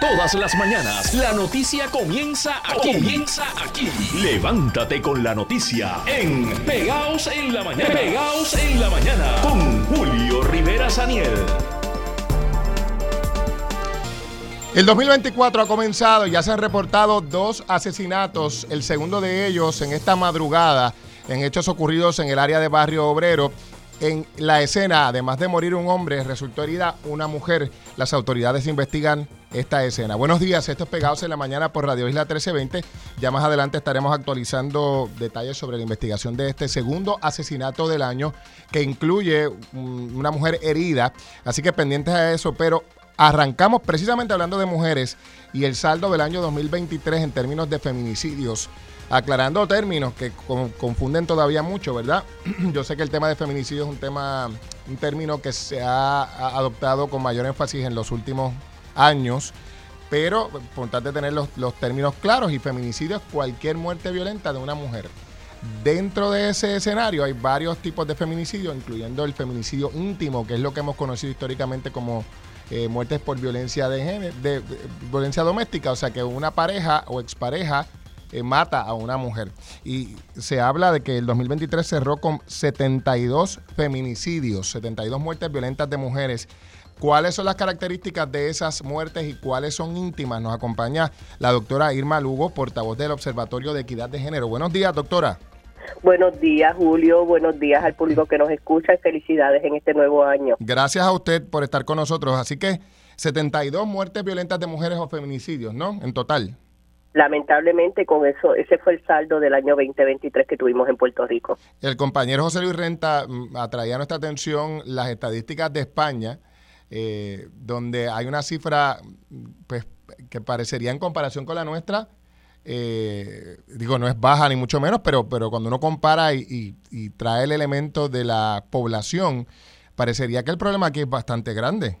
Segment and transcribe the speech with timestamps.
[0.00, 2.92] Todas las mañanas la noticia comienza aquí.
[2.92, 3.90] Comienza aquí.
[4.14, 7.94] Levántate con la noticia en Pegaos en la mañana.
[7.94, 11.32] Pegaos en la mañana con Julio Rivera Saniel.
[14.72, 19.82] El 2024 ha comenzado y ya se han reportado dos asesinatos, el segundo de ellos
[19.82, 20.94] en esta madrugada,
[21.26, 23.50] en hechos ocurridos en el área de Barrio Obrero.
[24.00, 27.72] En la escena, además de morir un hombre, resultó herida una mujer.
[27.96, 30.14] Las autoridades investigan esta escena.
[30.16, 32.84] Buenos días, esto es Pegados en la Mañana por Radio Isla 1320.
[33.20, 38.34] Ya más adelante estaremos actualizando detalles sobre la investigación de este segundo asesinato del año
[38.70, 41.12] que incluye una mujer herida.
[41.44, 42.84] Así que pendientes a eso, pero
[43.16, 45.16] arrancamos precisamente hablando de mujeres
[45.52, 48.68] y el saldo del año 2023 en términos de feminicidios
[49.10, 50.32] aclarando términos que
[50.78, 52.24] confunden todavía mucho, ¿verdad?
[52.72, 54.50] Yo sé que el tema de feminicidio es un tema,
[54.88, 56.22] un término que se ha,
[56.56, 58.52] adoptado con mayor énfasis en los últimos
[58.98, 59.54] años,
[60.10, 64.74] pero importante tener los, los términos claros y feminicidio es cualquier muerte violenta de una
[64.74, 65.08] mujer.
[65.82, 70.60] Dentro de ese escenario hay varios tipos de feminicidio, incluyendo el feminicidio íntimo, que es
[70.60, 72.24] lo que hemos conocido históricamente como
[72.70, 74.62] eh, muertes por violencia de, género, de,
[75.10, 77.86] violencia doméstica, o sea que una pareja o expareja
[78.30, 79.50] eh, mata a una mujer.
[79.84, 85.96] Y se habla de que el 2023 cerró con 72 feminicidios, 72 muertes violentas de
[85.96, 86.48] mujeres.
[87.00, 90.42] ¿Cuáles son las características de esas muertes y cuáles son íntimas?
[90.42, 94.48] Nos acompaña la doctora Irma Lugo, portavoz del Observatorio de Equidad de Género.
[94.48, 95.38] Buenos días, doctora.
[96.02, 97.24] Buenos días, Julio.
[97.24, 100.56] Buenos días al público que nos escucha y felicidades en este nuevo año.
[100.58, 102.34] Gracias a usted por estar con nosotros.
[102.34, 102.80] Así que
[103.16, 106.00] 72 muertes violentas de mujeres o feminicidios, ¿no?
[106.02, 106.56] En total
[107.14, 111.58] lamentablemente con eso ese fue el saldo del año 2023 que tuvimos en Puerto Rico.
[111.80, 116.38] El compañero José Luis Renta mm, atraía nuestra atención las estadísticas de España,
[116.90, 119.00] eh, donde hay una cifra
[119.66, 119.86] pues,
[120.30, 122.08] que parecería en comparación con la nuestra,
[122.64, 127.10] eh, digo, no es baja ni mucho menos, pero, pero cuando uno compara y, y
[127.10, 129.46] trae el elemento de la población,
[129.96, 131.98] parecería que el problema aquí es bastante grande.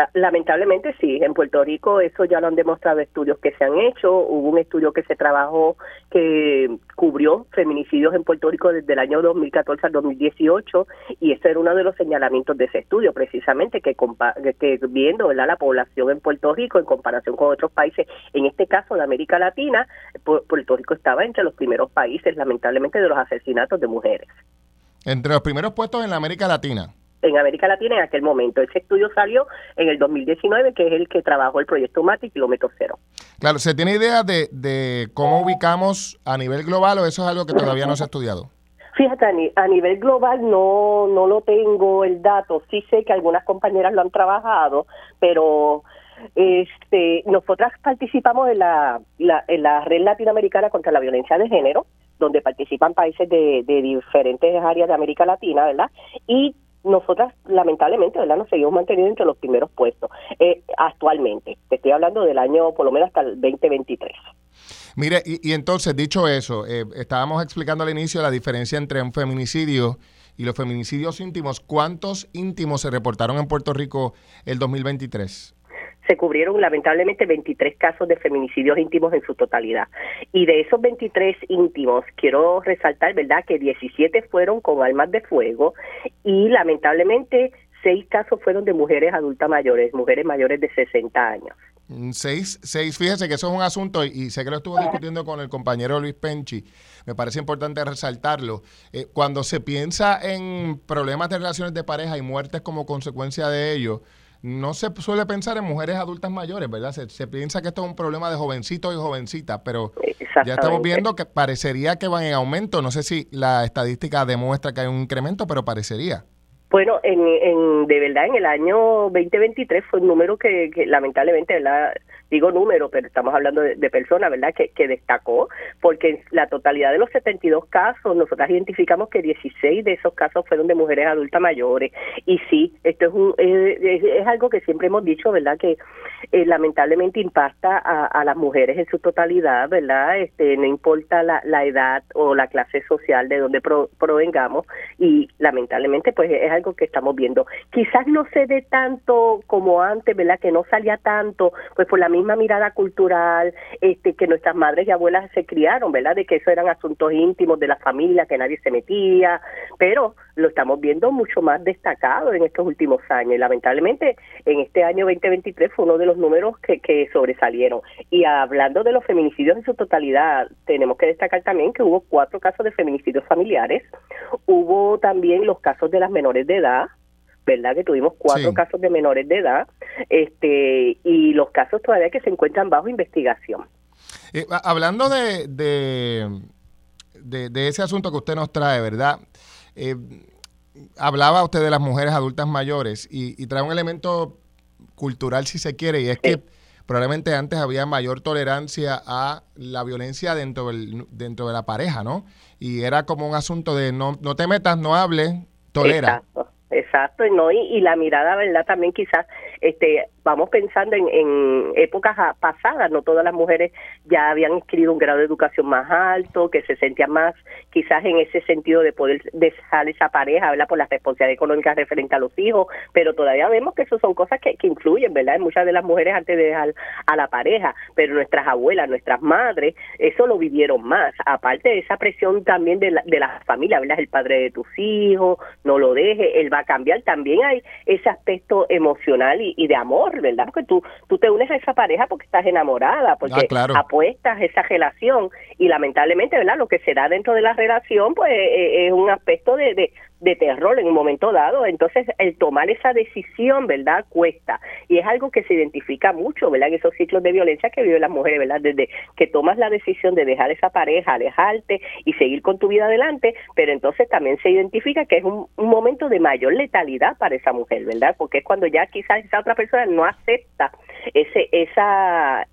[0.00, 3.78] Ah, lamentablemente sí, en Puerto Rico eso ya lo han demostrado estudios que se han
[3.78, 4.10] hecho.
[4.10, 5.76] Hubo un estudio que se trabajó
[6.10, 10.86] que cubrió feminicidios en Puerto Rico desde el año 2014 al 2018
[11.20, 13.94] y ese era uno de los señalamientos de ese estudio, precisamente que,
[14.58, 15.48] que viendo ¿verdad?
[15.48, 19.38] la población en Puerto Rico en comparación con otros países, en este caso de América
[19.38, 19.86] Latina,
[20.24, 24.28] Puerto Rico estaba entre los primeros países, lamentablemente, de los asesinatos de mujeres.
[25.04, 28.60] Entre los primeros puestos en la América Latina en América Latina en aquel momento.
[28.62, 32.70] Ese estudio salió en el 2019, que es el que trabajó el proyecto MATI Kilómetro
[32.78, 32.98] Cero.
[33.38, 37.46] Claro, ¿se tiene idea de, de cómo ubicamos a nivel global o eso es algo
[37.46, 38.50] que todavía no se ha estudiado?
[38.96, 42.62] Fíjate, a nivel global no, no lo tengo el dato.
[42.70, 44.86] Sí sé que algunas compañeras lo han trabajado,
[45.18, 45.84] pero
[46.34, 51.86] este, nosotras participamos en la, en la red latinoamericana contra la violencia de género,
[52.18, 55.90] donde participan países de, de diferentes áreas de América Latina, ¿verdad?
[56.26, 56.54] Y
[56.84, 61.58] nosotras lamentablemente verdad nos seguimos manteniendo entre los primeros puestos eh, actualmente.
[61.68, 64.12] Te estoy hablando del año por lo menos hasta el 2023
[64.96, 69.98] mire y, entonces dicho eso eh, estábamos explicando al inicio la diferencia entre un feminicidio
[70.36, 71.60] y los feminicidios íntimos.
[71.60, 74.14] Cuántos íntimos se reportaron en Puerto Rico
[74.46, 75.54] el 2023
[76.10, 79.86] se cubrieron lamentablemente 23 casos de feminicidios íntimos en su totalidad.
[80.32, 85.74] Y de esos 23 íntimos, quiero resaltar, ¿verdad?, que 17 fueron con armas de fuego
[86.24, 87.52] y lamentablemente
[87.84, 91.56] seis casos fueron de mujeres adultas mayores, mujeres mayores de 60 años.
[91.86, 95.24] Mm, seis, seis, fíjese que eso es un asunto y sé que lo estuvo discutiendo
[95.24, 96.64] con el compañero Luis Penchi,
[97.06, 98.62] me parece importante resaltarlo.
[98.92, 103.74] Eh, cuando se piensa en problemas de relaciones de pareja y muertes como consecuencia de
[103.74, 104.02] ello,
[104.42, 106.92] no se suele pensar en mujeres adultas mayores, ¿verdad?
[106.92, 109.92] Se, piensa que esto es un problema de jovencitos y jovencitas, pero
[110.46, 112.82] ya estamos viendo que parecería que van en aumento.
[112.82, 116.24] No sé si la estadística demuestra que hay un incremento, pero parecería.
[116.70, 118.76] Bueno, en, en, de verdad, en el año
[119.10, 121.92] 2023 fue un número que, que lamentablemente, ¿verdad?
[122.30, 125.48] Digo número, pero estamos hablando de, personas, ¿verdad?, que, destacó,
[125.80, 130.66] porque la totalidad de los 72 casos, nosotras identificamos que 16 de esos casos fueron
[130.68, 131.92] de mujeres adultas mayores.
[132.26, 135.76] Y sí, esto es, un, es, algo que siempre hemos dicho, ¿verdad?, que
[136.32, 141.40] eh, lamentablemente impacta a, a, las mujeres en su totalidad, ¿verdad?, este no importa la,
[141.44, 144.66] la edad o la clase social de donde provengamos,
[144.98, 147.46] y lamentablemente, pues es algo que estamos viendo.
[147.70, 152.08] Quizás no se dé tanto como antes, ¿verdad?, que no salía tanto, pues por la
[152.08, 156.16] misma misma mirada cultural este que nuestras madres y abuelas se criaron, ¿verdad?
[156.16, 159.40] De que eso eran asuntos íntimos de la familia, que nadie se metía,
[159.78, 163.34] pero lo estamos viendo mucho más destacado en estos últimos años.
[163.34, 167.80] Y lamentablemente, en este año 2023 fue uno de los números que, que sobresalieron.
[168.10, 172.40] Y hablando de los feminicidios en su totalidad, tenemos que destacar también que hubo cuatro
[172.40, 173.82] casos de feminicidios familiares,
[174.46, 176.86] hubo también los casos de las menores de edad,
[177.50, 177.74] ¿verdad?
[177.74, 179.68] Que tuvimos cuatro casos de menores de edad,
[180.08, 183.66] este, y los casos todavía que se encuentran bajo investigación.
[184.32, 189.18] Eh, hablando de, de, de, ese asunto que usted nos trae, ¿verdad?
[189.74, 189.96] Eh,
[190.96, 194.38] hablaba usted de las mujeres adultas mayores y, trae un elemento
[194.94, 196.42] cultural, si se quiere, y es que
[196.86, 202.24] probablemente antes había mayor tolerancia a la violencia dentro, del, dentro de la pareja, ¿no?
[202.58, 205.34] Y era como un asunto de no, no te metas, no hables,
[205.72, 206.16] tolera.
[206.16, 208.64] Exacto, y no y, la mirada, ¿verdad?
[208.64, 209.26] También quizás
[209.60, 213.72] este vamos pensando en, en, épocas pasadas, no todas las mujeres
[214.04, 217.34] ya habían adquirido un grado de educación más alto, que se sentían más
[217.70, 220.68] quizás en ese sentido de poder dejar esa pareja, ¿verdad?
[220.68, 224.40] Por las responsabilidades económicas referente a los hijos, pero todavía vemos que eso son cosas
[224.40, 225.36] que, que influyen, ¿verdad?
[225.36, 226.74] En muchas de las mujeres antes de dejar
[227.06, 231.96] a la pareja, pero nuestras abuelas, nuestras madres, eso lo vivieron más, aparte de esa
[231.96, 233.98] presión también de la, de la familia, ¿verdad?
[233.98, 238.08] El padre de tus hijos, no lo deje, él va a cambiar, también hay ese
[238.08, 240.46] aspecto emocional y, de amor, ¿verdad?
[240.46, 244.62] Porque tú, tú te unes a esa pareja porque estás enamorada, porque ah, apuestas esa
[244.62, 246.56] relación y lamentablemente, ¿verdad?
[246.56, 249.74] Lo que se da dentro de la relación, pues eh, eh, es un aspecto de,
[249.74, 251.66] de, de terror en un momento dado.
[251.66, 254.04] Entonces, el tomar esa decisión, ¿verdad?
[254.08, 254.60] Cuesta.
[254.88, 256.68] Y es algo que se identifica mucho, ¿verdad?
[256.68, 258.60] En esos ciclos de violencia que viven las mujeres, ¿verdad?
[258.60, 262.86] Desde que tomas la decisión de dejar esa pareja, alejarte y seguir con tu vida
[262.86, 267.34] adelante, pero entonces también se identifica que es un, un momento de mayor letalidad para
[267.34, 268.14] esa mujer, ¿verdad?
[268.18, 270.72] Porque es cuando ya quizás esa otra persona no acepta
[271.14, 272.46] ese esa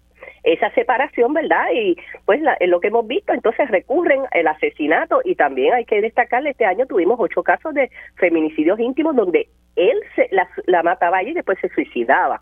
[0.43, 1.65] esa separación, ¿verdad?
[1.73, 6.51] Y pues lo que hemos visto, entonces recurren el asesinato y también hay que destacarle,
[6.51, 11.33] este año tuvimos ocho casos de feminicidios íntimos donde él se, la, la mataba y
[11.33, 12.41] después se suicidaba.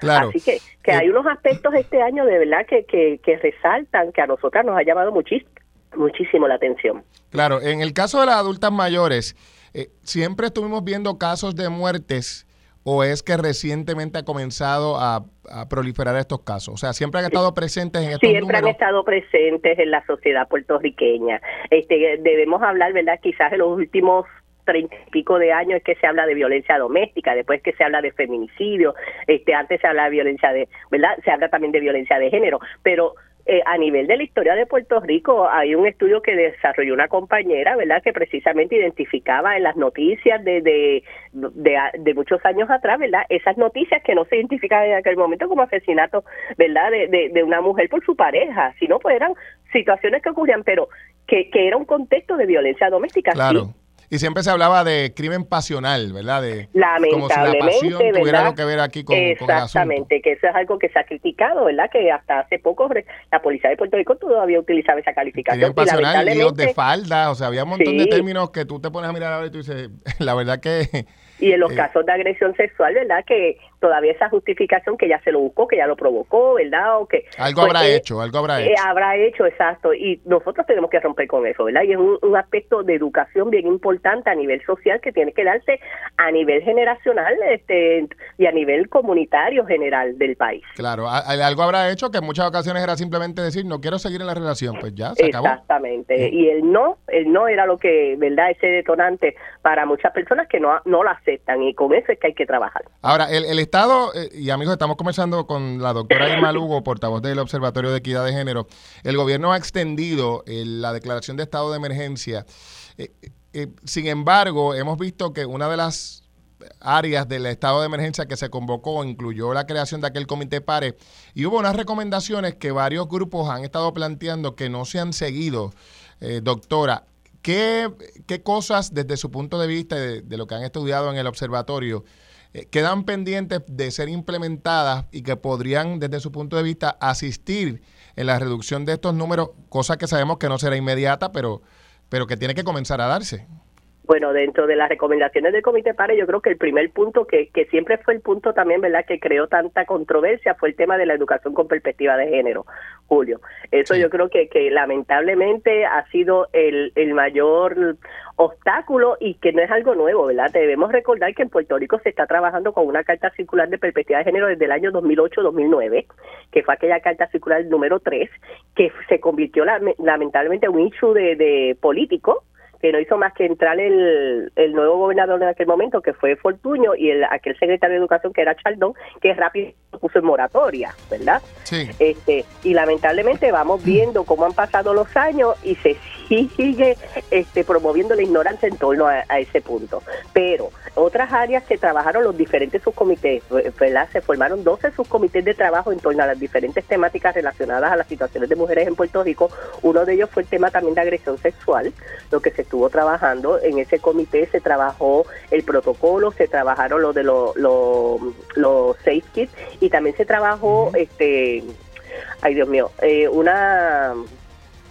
[0.00, 0.28] Claro.
[0.28, 4.20] Así que, que hay unos aspectos este año de verdad que, que, que resaltan, que
[4.20, 5.50] a nosotras nos ha llamado muchísimo
[5.96, 7.02] muchísimo la atención.
[7.30, 9.36] Claro, en el caso de las adultas mayores,
[9.74, 12.46] eh, siempre estuvimos viendo casos de muertes
[12.84, 15.24] o es que recientemente ha comenzado a,
[15.68, 16.74] proliferar estos casos?
[16.74, 20.46] O sea, siempre han estado presentes en estos Siempre han estado presentes en la sociedad
[20.48, 21.40] puertorriqueña.
[21.70, 23.18] Este, debemos hablar, ¿verdad?
[23.20, 24.26] Quizás en los últimos
[24.64, 27.82] treinta y pico de años es que se habla de violencia doméstica, después que se
[27.82, 28.94] habla de feminicidio,
[29.26, 31.16] este, antes se habla de violencia de, ¿verdad?
[31.24, 33.14] Se habla también de violencia de género, pero
[33.52, 37.08] eh, a nivel de la historia de Puerto Rico hay un estudio que desarrolló una
[37.08, 38.00] compañera, ¿verdad?
[38.00, 41.02] Que precisamente identificaba en las noticias de, de,
[41.32, 43.22] de, muchos años atrás, ¿verdad?
[43.28, 46.22] Esas noticias que no se identificaban en aquel momento como asesinato,
[46.58, 46.92] ¿verdad?
[46.92, 49.32] De, de, una mujer por su pareja, sino pues eran
[49.72, 50.88] situaciones que ocurrían, pero
[51.26, 53.32] que, que era un contexto de violencia doméstica.
[53.32, 53.74] Claro.
[54.12, 56.42] Y siempre se hablaba de crimen pasional, ¿verdad?
[56.42, 60.48] De, Lamentablemente, como si la pasión tuviera algo que ver aquí con, Exactamente, que eso
[60.48, 61.88] es algo que se ha criticado, ¿verdad?
[61.92, 62.88] Que hasta hace poco
[63.30, 65.60] la policía de Puerto Rico todavía utilizaba esa calificación.
[65.60, 68.90] Crimen pasional, líos de falda, o sea, había un montón de términos que tú te
[68.90, 71.06] pones a mirar ahora y tú dices, la verdad que...
[71.38, 73.24] Y en los eh, casos de agresión sexual, ¿verdad?
[73.24, 77.00] Que todavía esa justificación que ya se lo buscó, que ya lo provocó, ¿verdad?
[77.00, 78.82] O que algo habrá pues, hecho, algo habrá eh, hecho.
[78.86, 79.94] habrá hecho, exacto.
[79.94, 81.82] Y nosotros tenemos que romper con eso, ¿verdad?
[81.82, 85.80] Y es un, aspecto de educación bien importante a nivel social que tiene que darse
[86.16, 90.62] a nivel generacional este y a nivel comunitario general del país.
[90.76, 94.28] Claro, algo habrá hecho que en muchas ocasiones era simplemente decir, no quiero seguir en
[94.28, 95.46] la relación, pues ya, se acabó.
[95.46, 96.28] Exactamente.
[96.30, 98.50] Y el no, el no era lo que, ¿verdad?
[98.50, 102.28] Ese detonante para muchas personas que no, no lo aceptan y con eso es que
[102.28, 102.84] hay que trabajar.
[103.02, 107.22] Ahora, el, el Estado, eh, y amigos, estamos conversando con la doctora Irma Lugo, portavoz
[107.22, 108.66] del Observatorio de Equidad de Género.
[109.04, 112.44] El gobierno ha extendido eh, la declaración de estado de emergencia.
[112.98, 116.24] Eh, sin embargo, hemos visto que una de las
[116.80, 120.96] áreas del estado de emergencia que se convocó incluyó la creación de aquel comité PARE
[121.34, 125.72] y hubo unas recomendaciones que varios grupos han estado planteando que no se han seguido.
[126.42, 127.04] doctora,
[127.40, 127.88] ¿qué,
[128.26, 131.28] ¿qué, cosas desde su punto de vista de, de, lo que han estudiado en el
[131.28, 132.04] observatorio
[132.52, 137.82] eh, quedan pendientes de ser implementadas y que podrían, desde su punto de vista, asistir
[138.16, 141.62] en la reducción de estos números, cosa que sabemos que no será inmediata, pero,
[142.08, 143.46] pero que tiene que comenzar a darse.
[144.10, 147.46] Bueno, dentro de las recomendaciones del Comité PARE, yo creo que el primer punto, que,
[147.50, 151.06] que siempre fue el punto también, ¿verdad?, que creó tanta controversia, fue el tema de
[151.06, 152.66] la educación con perspectiva de género,
[153.06, 153.40] Julio.
[153.70, 157.98] Eso yo creo que, que lamentablemente ha sido el, el mayor
[158.34, 160.50] obstáculo y que no es algo nuevo, ¿verdad?
[160.50, 164.18] Debemos recordar que en Puerto Rico se está trabajando con una carta circular de perspectiva
[164.18, 166.06] de género desde el año 2008-2009,
[166.50, 168.28] que fue aquella carta circular número 3,
[168.74, 172.42] que se convirtió lamentablemente en un issue de, de político,
[172.80, 176.36] que no hizo más que entrar el, el nuevo gobernador en aquel momento, que fue
[176.36, 180.94] Fortuño, y el aquel secretario de Educación, que era Chaldón, que rápido puso en moratoria,
[181.10, 181.42] ¿verdad?
[181.64, 181.88] Sí.
[181.98, 185.96] Este, y lamentablemente vamos viendo cómo han pasado los años y se
[186.28, 186.96] sigue
[187.30, 190.02] este, promoviendo la ignorancia en torno a, ese punto.
[190.32, 193.42] Pero otras áreas que trabajaron los diferentes subcomités,
[193.78, 194.08] ¿verdad?
[194.12, 198.06] Se formaron 12 subcomités de trabajo en torno a las diferentes temáticas relacionadas a las
[198.06, 199.50] situaciones de mujeres en Puerto Rico.
[199.82, 201.92] Uno de ellos fue el tema también de agresión sexual,
[202.30, 203.58] lo que se estuvo trabajando.
[203.60, 209.52] En ese comité se trabajó el protocolo, se trabajaron lo de los los safe kits
[209.80, 211.64] y también se trabajó, este,
[212.42, 214.14] ay Dios mío, eh, una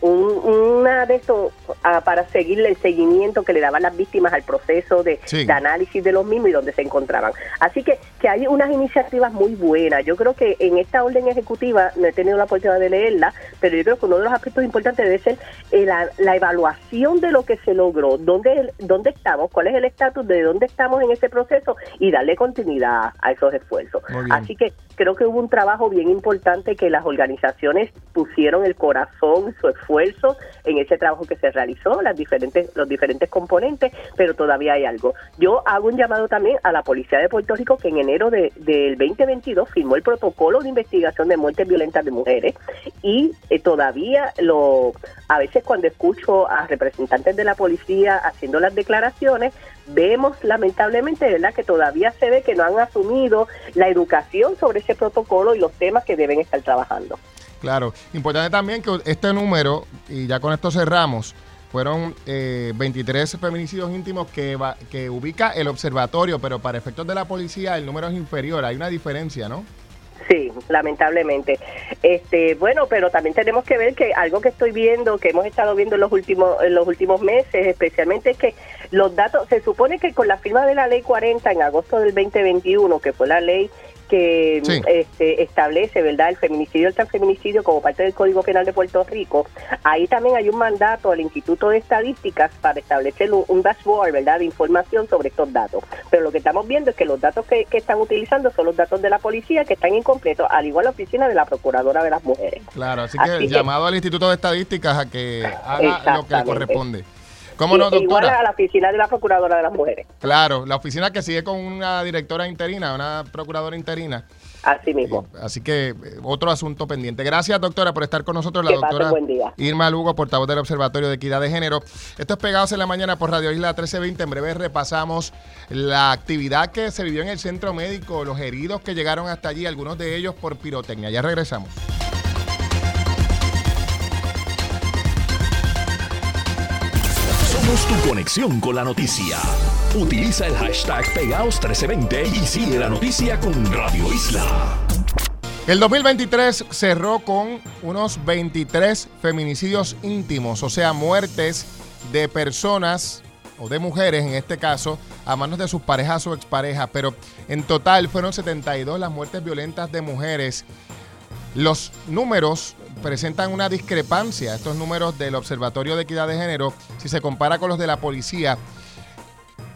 [0.02, 1.52] un, una de esto
[1.84, 6.12] ah, para seguirle el seguimiento que le daban las víctimas al proceso de, análisis de
[6.12, 7.34] los mismos y donde se encontraban.
[7.60, 10.06] Así que, que hay unas iniciativas muy buenas.
[10.06, 13.76] Yo creo que en esta orden ejecutiva, no he tenido la oportunidad de leerla, pero
[13.76, 15.38] yo creo que uno de los aspectos importantes debe ser
[15.72, 20.26] eh, la, evaluación de lo que se logró, dónde, dónde estamos, cuál es el estatus
[20.26, 24.02] de dónde estamos en ese proceso y darle continuidad a esos esfuerzos.
[24.32, 29.54] Así que creo que hubo un trabajo bien importante que las organizaciones pusieron el corazón,
[29.60, 34.36] su esfuerzo esfuerzo en ese trabajo que se realizó, las diferentes, los diferentes componentes, pero
[34.36, 35.16] todavía hay algo.
[35.38, 38.54] Yo hago un llamado también a la Policía de Puerto Rico que en enero de,
[38.56, 42.56] del 2022 firmó el protocolo de investigación de muertes violentas de mujeres
[43.02, 44.94] y eh, todavía lo
[45.28, 49.54] a veces cuando escucho a representantes de la policía haciendo las declaraciones
[49.88, 54.96] vemos lamentablemente verdad que todavía se ve que no han asumido la educación sobre ese
[54.96, 57.18] protocolo y los temas que deben estar trabajando.
[57.62, 61.36] Claro, importante también que este número, y ya con esto cerramos,
[61.72, 64.58] fueron eh, 23 feminicidios íntimos que,
[64.90, 68.76] que ubica el observatorio, pero para efectos de la policía el número es inferior, hay
[68.76, 69.64] una diferencia, ¿no?
[70.28, 71.60] Sí, lamentablemente.
[72.04, 75.76] Este, bueno, pero también tenemos que ver que algo que estoy viendo, que hemos estado
[75.76, 78.54] viendo en los últimos en los últimos meses, especialmente es que
[78.92, 82.14] los datos se supone que con la firma de la ley 40 en agosto del
[82.14, 83.72] 2021, que fue la ley
[84.10, 89.04] que este, establece, ¿verdad?, el feminicidio el transfeminicidio como parte del Código Penal de Puerto
[89.04, 89.48] Rico.
[89.84, 94.46] Ahí también hay un mandato al Instituto de Estadísticas para establecer un, dashboard, ¿verdad?, de
[94.46, 95.84] información sobre estos datos.
[96.10, 99.02] Pero lo que estamos viendo es que los datos que, están utilizando son los datos
[99.02, 102.24] de la policía que están incompletos, al igual la oficina de la Procuradora de las
[102.24, 102.62] Mujeres.
[102.74, 107.04] Claro, así que llamado al Instituto de Estadísticas a que haga lo que le corresponde.
[107.60, 108.04] ¿Cómo no, doctora?
[108.04, 110.08] Igual a la oficina de la Procuradora de las Mujeres.
[110.20, 114.24] Claro, la oficina que sigue con una directora interina, una procuradora interina.
[114.64, 115.26] Así mismo.
[115.34, 117.22] Eh, así que eh, otro asunto pendiente.
[117.26, 118.64] Gracias, doctora, por estar con nosotros.
[118.64, 119.12] La doctora
[119.58, 121.82] Irma Lugo, portavoz del Observatorio de Equidad de Género.
[122.18, 124.24] Esto es Pegados en la Mañana por Radio Isla 1320.
[124.24, 125.34] En breve repasamos
[125.68, 129.66] la actividad que se vivió en el centro médico, los heridos que llegaron hasta allí,
[129.66, 131.10] algunos de ellos por pirotecnia.
[131.10, 131.70] Ya regresamos.
[137.70, 139.38] Tu conexión con la noticia.
[139.94, 144.44] Utiliza el hashtag Pegaos1320 y sigue la noticia con Radio Isla.
[145.68, 151.68] El 2023 cerró con unos 23 feminicidios íntimos, o sea, muertes
[152.12, 153.22] de personas
[153.60, 154.98] o de mujeres en este caso,
[155.28, 157.14] a manos de sus parejas o exparejas, pero
[157.48, 160.66] en total fueron 72 las muertes violentas de mujeres.
[161.54, 167.22] Los números presentan una discrepancia, estos números del Observatorio de Equidad de Género, si se
[167.22, 168.58] compara con los de la policía,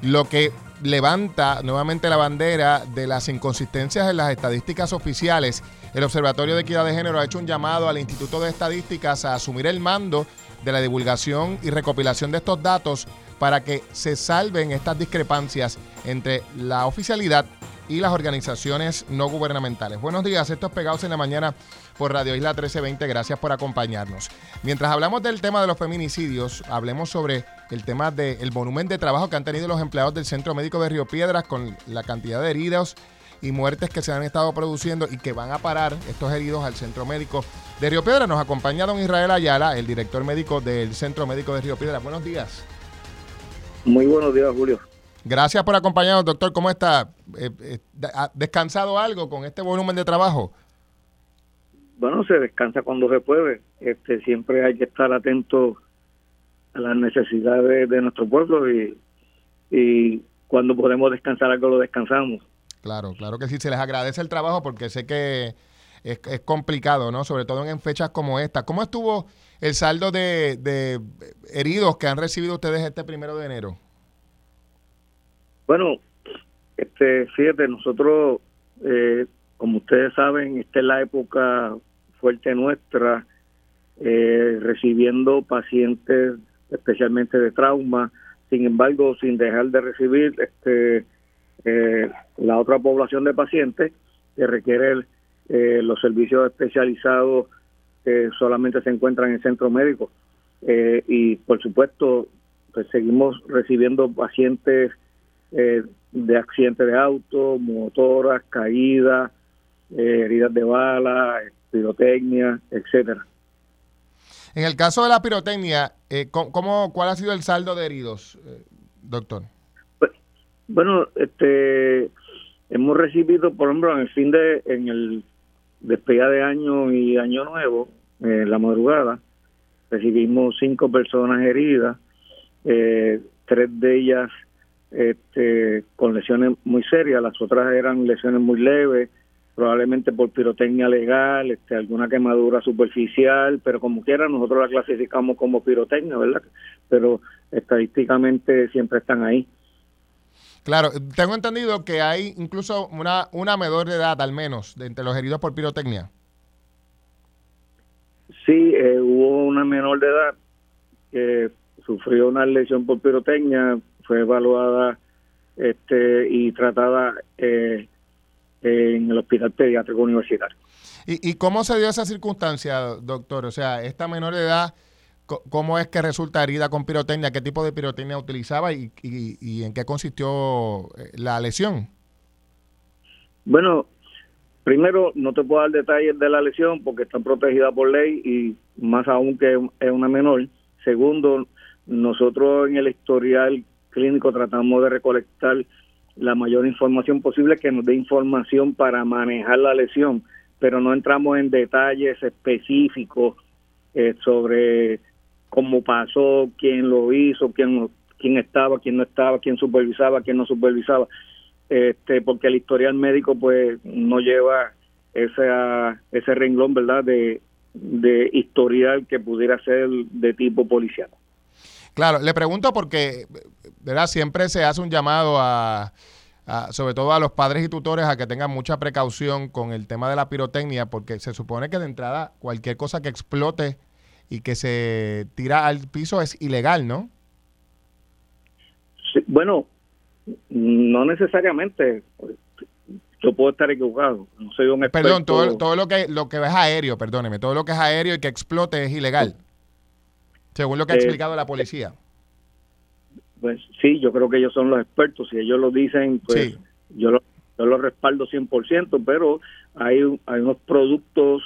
[0.01, 0.51] lo que
[0.81, 5.63] levanta nuevamente la bandera de las inconsistencias en las estadísticas oficiales.
[5.93, 9.35] El Observatorio de Equidad de Género ha hecho un llamado al Instituto de Estadísticas a
[9.35, 10.27] asumir el mando
[10.63, 13.07] de la divulgación y recopilación de estos datos
[13.39, 17.45] para que se salven estas discrepancias entre la oficialidad
[17.89, 19.99] y las organizaciones no gubernamentales.
[19.99, 21.53] Buenos días, estos Pegados en la Mañana
[21.97, 23.07] por Radio Isla 1320.
[23.07, 24.29] Gracias por acompañarnos.
[24.63, 29.29] Mientras hablamos del tema de los feminicidios, hablemos sobre el tema del volumen de trabajo
[29.29, 32.51] que han tenido los empleados del Centro Médico de Río Piedras con la cantidad de
[32.51, 32.95] heridos
[33.41, 36.75] y muertes que se han estado produciendo y que van a parar estos heridos al
[36.75, 37.43] Centro Médico
[37.81, 38.27] de Río Piedras.
[38.27, 42.01] Nos acompaña don Israel Ayala, el director médico del Centro Médico de Río Piedras.
[42.01, 42.63] Buenos días.
[43.85, 44.79] Muy buenos días, Julio.
[45.25, 46.53] Gracias por acompañarnos, doctor.
[46.53, 47.13] ¿Cómo está?
[47.37, 47.79] Eh, eh,
[48.13, 50.53] ¿Ha descansado algo con este volumen de trabajo?
[52.03, 53.61] Bueno, se descansa cuando se puede.
[53.79, 55.77] Este, siempre hay que estar atento
[56.73, 58.97] a las necesidades de nuestro pueblo y,
[59.71, 62.43] y cuando podemos descansar algo lo descansamos.
[62.81, 65.55] Claro, claro que sí, se les agradece el trabajo porque sé que
[66.03, 67.23] es, complicado, ¿no?
[67.23, 68.65] Sobre todo en fechas como esta.
[68.65, 69.27] ¿Cómo estuvo
[69.61, 70.99] el saldo de, de
[71.53, 73.77] heridos que han recibido ustedes este primero de enero?
[75.67, 75.99] Bueno,
[76.75, 78.41] este, fíjate, nosotros,
[78.83, 81.77] eh, como ustedes saben, esta es la época
[82.23, 83.25] fuerte nuestra,
[83.99, 86.35] eh, recibiendo pacientes
[86.71, 88.13] especialmente de trauma,
[88.49, 91.03] sin embargo, sin dejar de recibir este,
[91.65, 93.91] eh, la otra población de pacientes
[94.37, 95.03] que requiere
[95.49, 97.47] eh, los servicios especializados
[98.05, 100.09] que solamente se encuentran en el centro médico.
[100.61, 102.29] Eh, y por supuesto,
[102.73, 104.91] pues seguimos recibiendo pacientes
[105.51, 109.29] de accidentes de auto, motoras, caídas,
[109.95, 111.41] heridas de bala,
[111.73, 113.25] pirotecnia, etcétera.
[114.55, 118.37] En el caso de la pirotecnia, eh, ¿cómo, ¿cuál ha sido el saldo de heridos,
[118.45, 118.61] eh,
[119.01, 119.43] doctor?
[119.97, 120.11] Pues,
[120.67, 122.11] bueno, este,
[122.69, 125.23] hemos recibido, por ejemplo, en el fin de, en el
[125.81, 127.89] despedida de año y año nuevo,
[128.21, 129.19] en la madrugada,
[129.89, 131.97] recibimos cinco personas heridas,
[132.63, 134.29] eh, tres de ellas
[134.91, 139.09] este, con lesiones muy serias, las otras eran lesiones muy leves,
[139.55, 145.63] probablemente por pirotecnia legal, este, alguna quemadura superficial, pero como quiera nosotros la clasificamos como
[145.63, 146.41] pirotecnia, ¿verdad?
[146.89, 149.47] Pero estadísticamente siempre están ahí.
[150.63, 155.03] Claro, tengo entendido que hay incluso una, una menor de edad al menos de entre
[155.03, 156.09] los heridos por pirotecnia.
[158.45, 160.35] Sí, eh, hubo una menor de edad
[161.11, 161.51] que
[161.85, 164.97] sufrió una lesión por pirotecnia, fue evaluada
[165.57, 167.87] este, y tratada eh,
[168.63, 170.57] en el Hospital Pediátrico Universitario.
[171.05, 173.45] ¿Y, ¿Y cómo se dio esa circunstancia, doctor?
[173.45, 174.73] O sea, esta menor de edad,
[175.25, 177.31] ¿cómo es que resulta herida con pirotecnia?
[177.31, 181.87] ¿Qué tipo de pirotecnia utilizaba y, y, en qué consistió eh, la lesión?
[183.45, 183.87] Bueno,
[184.63, 188.55] primero no te puedo dar detalles de la lesión porque está protegida por ley y
[188.81, 190.47] más aún que es una menor.
[190.83, 191.47] Segundo,
[191.85, 195.65] nosotros en el historial clínico tratamos de recolectar
[196.15, 200.23] la mayor información posible que nos dé información para manejar la lesión,
[200.59, 203.35] pero no entramos en detalles específicos
[203.93, 204.99] eh, sobre
[205.49, 210.45] cómo pasó, quién lo hizo, quién, quién estaba, quién no estaba, quién supervisaba, quién no
[210.45, 211.07] supervisaba,
[211.69, 214.73] este, porque el historial médico pues no lleva
[215.13, 215.43] ese,
[216.11, 217.41] ese renglón, ¿verdad?, de,
[217.73, 221.09] de historial que pudiera ser de tipo policial.
[221.93, 223.27] Claro, le pregunto porque,
[223.81, 224.07] ¿verdad?
[224.07, 225.93] Siempre se hace un llamado a,
[226.71, 230.09] sobre todo a los padres y tutores, a que tengan mucha precaución con el tema
[230.09, 233.77] de la pirotecnia, porque se supone que de entrada cualquier cosa que explote
[234.29, 237.09] y que se tira al piso es ilegal, ¿no?
[239.27, 239.65] bueno,
[240.49, 242.03] no necesariamente.
[243.21, 244.27] Yo puedo estar equivocado.
[244.37, 245.07] No soy un experto.
[245.07, 248.15] Perdón, todo, todo lo que lo que es aéreo, perdóneme, todo lo que es aéreo
[248.15, 249.35] y que explote es ilegal.
[250.53, 251.93] Según lo que ha eh, explicado la policía.
[253.41, 255.27] Pues sí, yo creo que ellos son los expertos.
[255.29, 256.57] Si ellos lo dicen, pues
[256.95, 257.21] yo, lo,
[257.57, 259.41] yo lo respaldo 100%, pero
[259.75, 261.43] hay, hay unos productos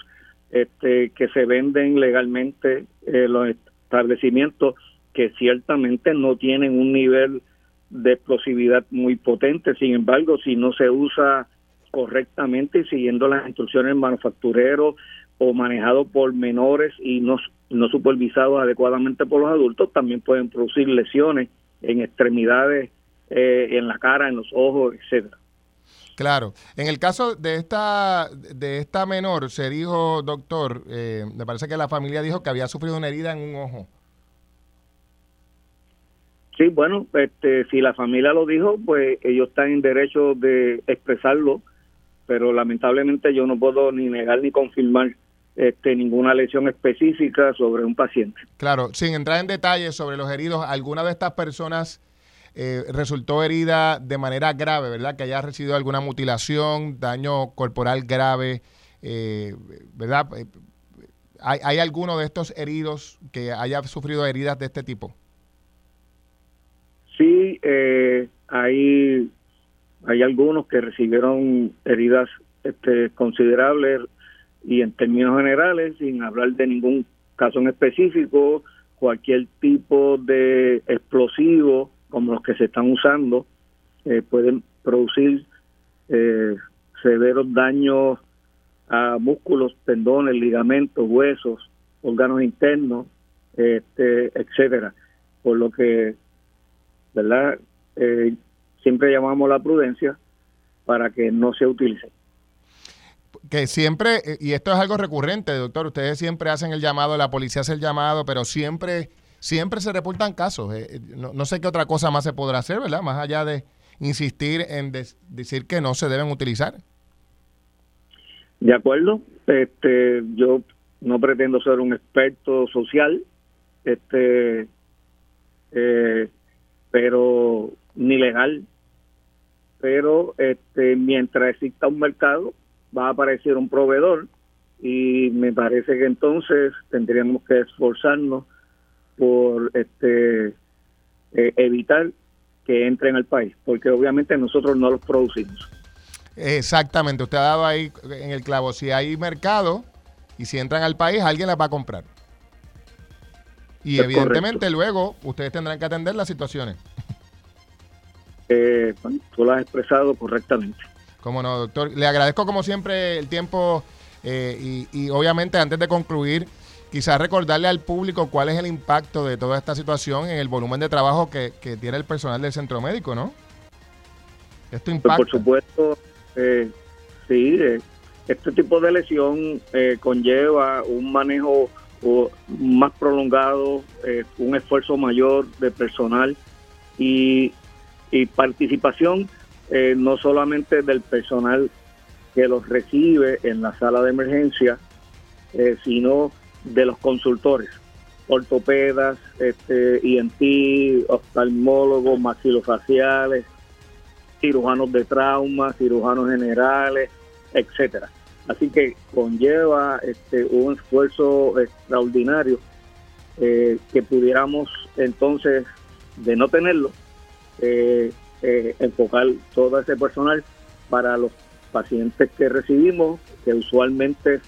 [0.51, 3.49] este, que se venden legalmente en los
[3.83, 4.75] establecimientos
[5.13, 7.41] que ciertamente no tienen un nivel
[7.89, 9.73] de explosividad muy potente.
[9.75, 11.47] Sin embargo, si no se usa
[11.91, 14.95] correctamente y siguiendo las instrucciones del manufacturero
[15.37, 17.37] o manejado por menores y no,
[17.69, 21.49] no supervisados adecuadamente por los adultos, también pueden producir lesiones
[21.81, 22.89] en extremidades,
[23.29, 25.37] eh, en la cara, en los ojos, etcétera.
[26.15, 26.53] Claro.
[26.75, 31.77] En el caso de esta de esta menor, se dijo, doctor, eh, me parece que
[31.77, 33.87] la familia dijo que había sufrido una herida en un ojo.
[36.57, 41.61] Sí, bueno, este, si la familia lo dijo, pues ellos están en derecho de expresarlo,
[42.25, 45.15] pero lamentablemente yo no puedo ni negar ni confirmar
[45.57, 48.39] este, ninguna lesión específica sobre un paciente.
[48.57, 51.99] Claro, sin entrar en detalles sobre los heridos, ¿alguna de estas personas
[52.53, 55.17] eh, resultó herida de manera grave, verdad?
[55.17, 58.61] Que haya recibido alguna mutilación, daño corporal grave,
[59.01, 59.55] eh,
[59.95, 60.27] ¿verdad?
[60.37, 60.45] Eh,
[61.41, 65.15] ¿Hay, ¿Hay alguno de estos heridos que haya sufrido heridas de este tipo?
[67.17, 67.59] Sí,
[68.47, 69.31] hay,
[70.05, 72.29] hay algunos que recibieron heridas
[72.63, 74.01] este, considerables
[74.67, 77.05] y en términos generales, sin hablar de ningún
[77.37, 78.63] caso en específico,
[78.97, 83.45] cualquier tipo de explosivo como los que se están usando
[84.03, 85.45] eh, pueden producir
[86.09, 86.55] eh,
[87.01, 88.19] severos daños
[88.89, 93.07] a músculos, tendones, ligamentos, huesos, órganos internos,
[93.55, 94.93] este, etcétera.
[95.43, 96.15] Por lo que,
[97.13, 97.57] ¿verdad?
[97.95, 98.35] eh,
[98.83, 100.17] siempre llamamos la prudencia
[100.85, 102.09] para que no se utilice.
[103.49, 107.29] Que siempre, eh, y esto es algo recurrente, doctor, ustedes siempre hacen el llamado, la
[107.29, 110.73] policía hace el llamado, pero siempre, siempre se reportan casos.
[110.75, 113.01] Eh, no, sé qué otra cosa más se podrá hacer, ¿verdad?
[113.01, 113.63] Más allá de
[113.99, 116.75] insistir en decir que no se deben utilizar.
[118.59, 120.61] De acuerdo, este, yo
[121.01, 123.23] no pretendo ser un experto social,
[123.85, 124.67] este,
[125.71, 126.29] eh,
[126.91, 128.63] pero ni legal,
[129.79, 132.53] pero este, mientras exista un mercado
[132.95, 134.27] va a aparecer un proveedor
[134.81, 138.43] y me parece que entonces tendríamos que esforzarnos
[139.17, 140.47] por este
[141.33, 142.11] eh, evitar
[142.65, 145.69] que entren al país, porque obviamente nosotros no los producimos.
[146.35, 149.83] Exactamente, usted ha dado ahí en el clavo, si hay mercado
[150.37, 152.03] y si entran al país, alguien las va a comprar.
[153.83, 156.75] Y evidentemente luego ustedes tendrán que atender las situaciones.
[158.49, 158.93] Eh,
[159.35, 160.77] tú lo has expresado correctamente.
[161.21, 161.91] Cómo no, doctor.
[161.95, 163.83] Le agradezco como siempre el tiempo
[164.23, 166.47] eh, y, obviamente antes de concluir,
[166.91, 170.79] quizás recordarle al público cuál es el impacto de toda esta situación en el volumen
[170.79, 173.33] de trabajo que, tiene el personal del centro médico, ¿no?
[174.71, 175.17] Esto impacta.
[175.17, 175.97] por supuesto,
[176.35, 176.69] eh,
[177.27, 177.79] sí, eh,
[178.27, 181.69] este tipo de lesión eh, conlleva un manejo
[182.59, 183.83] más prolongado,
[184.37, 186.37] un esfuerzo mayor de personal
[186.99, 187.53] y,
[188.11, 189.27] y participación
[189.69, 191.69] no solamente del personal
[192.33, 194.77] que los recibe en la sala de emergencia,
[195.83, 196.31] sino
[196.63, 197.69] de los consultores,
[198.27, 203.45] ortopedas, este, INT, oftalmólogos, maxilofaciales,
[204.39, 207.09] cirujanos de trauma, cirujanos generales,
[207.53, 208.09] etcétera.
[208.47, 212.59] Así que conlleva este, un esfuerzo extraordinario
[213.37, 215.65] eh, que pudiéramos entonces,
[216.17, 216.91] de no tenerlo,
[217.59, 220.43] eh, eh, enfocar todo ese personal
[220.89, 221.31] para los
[221.71, 224.41] pacientes que recibimos, que usualmente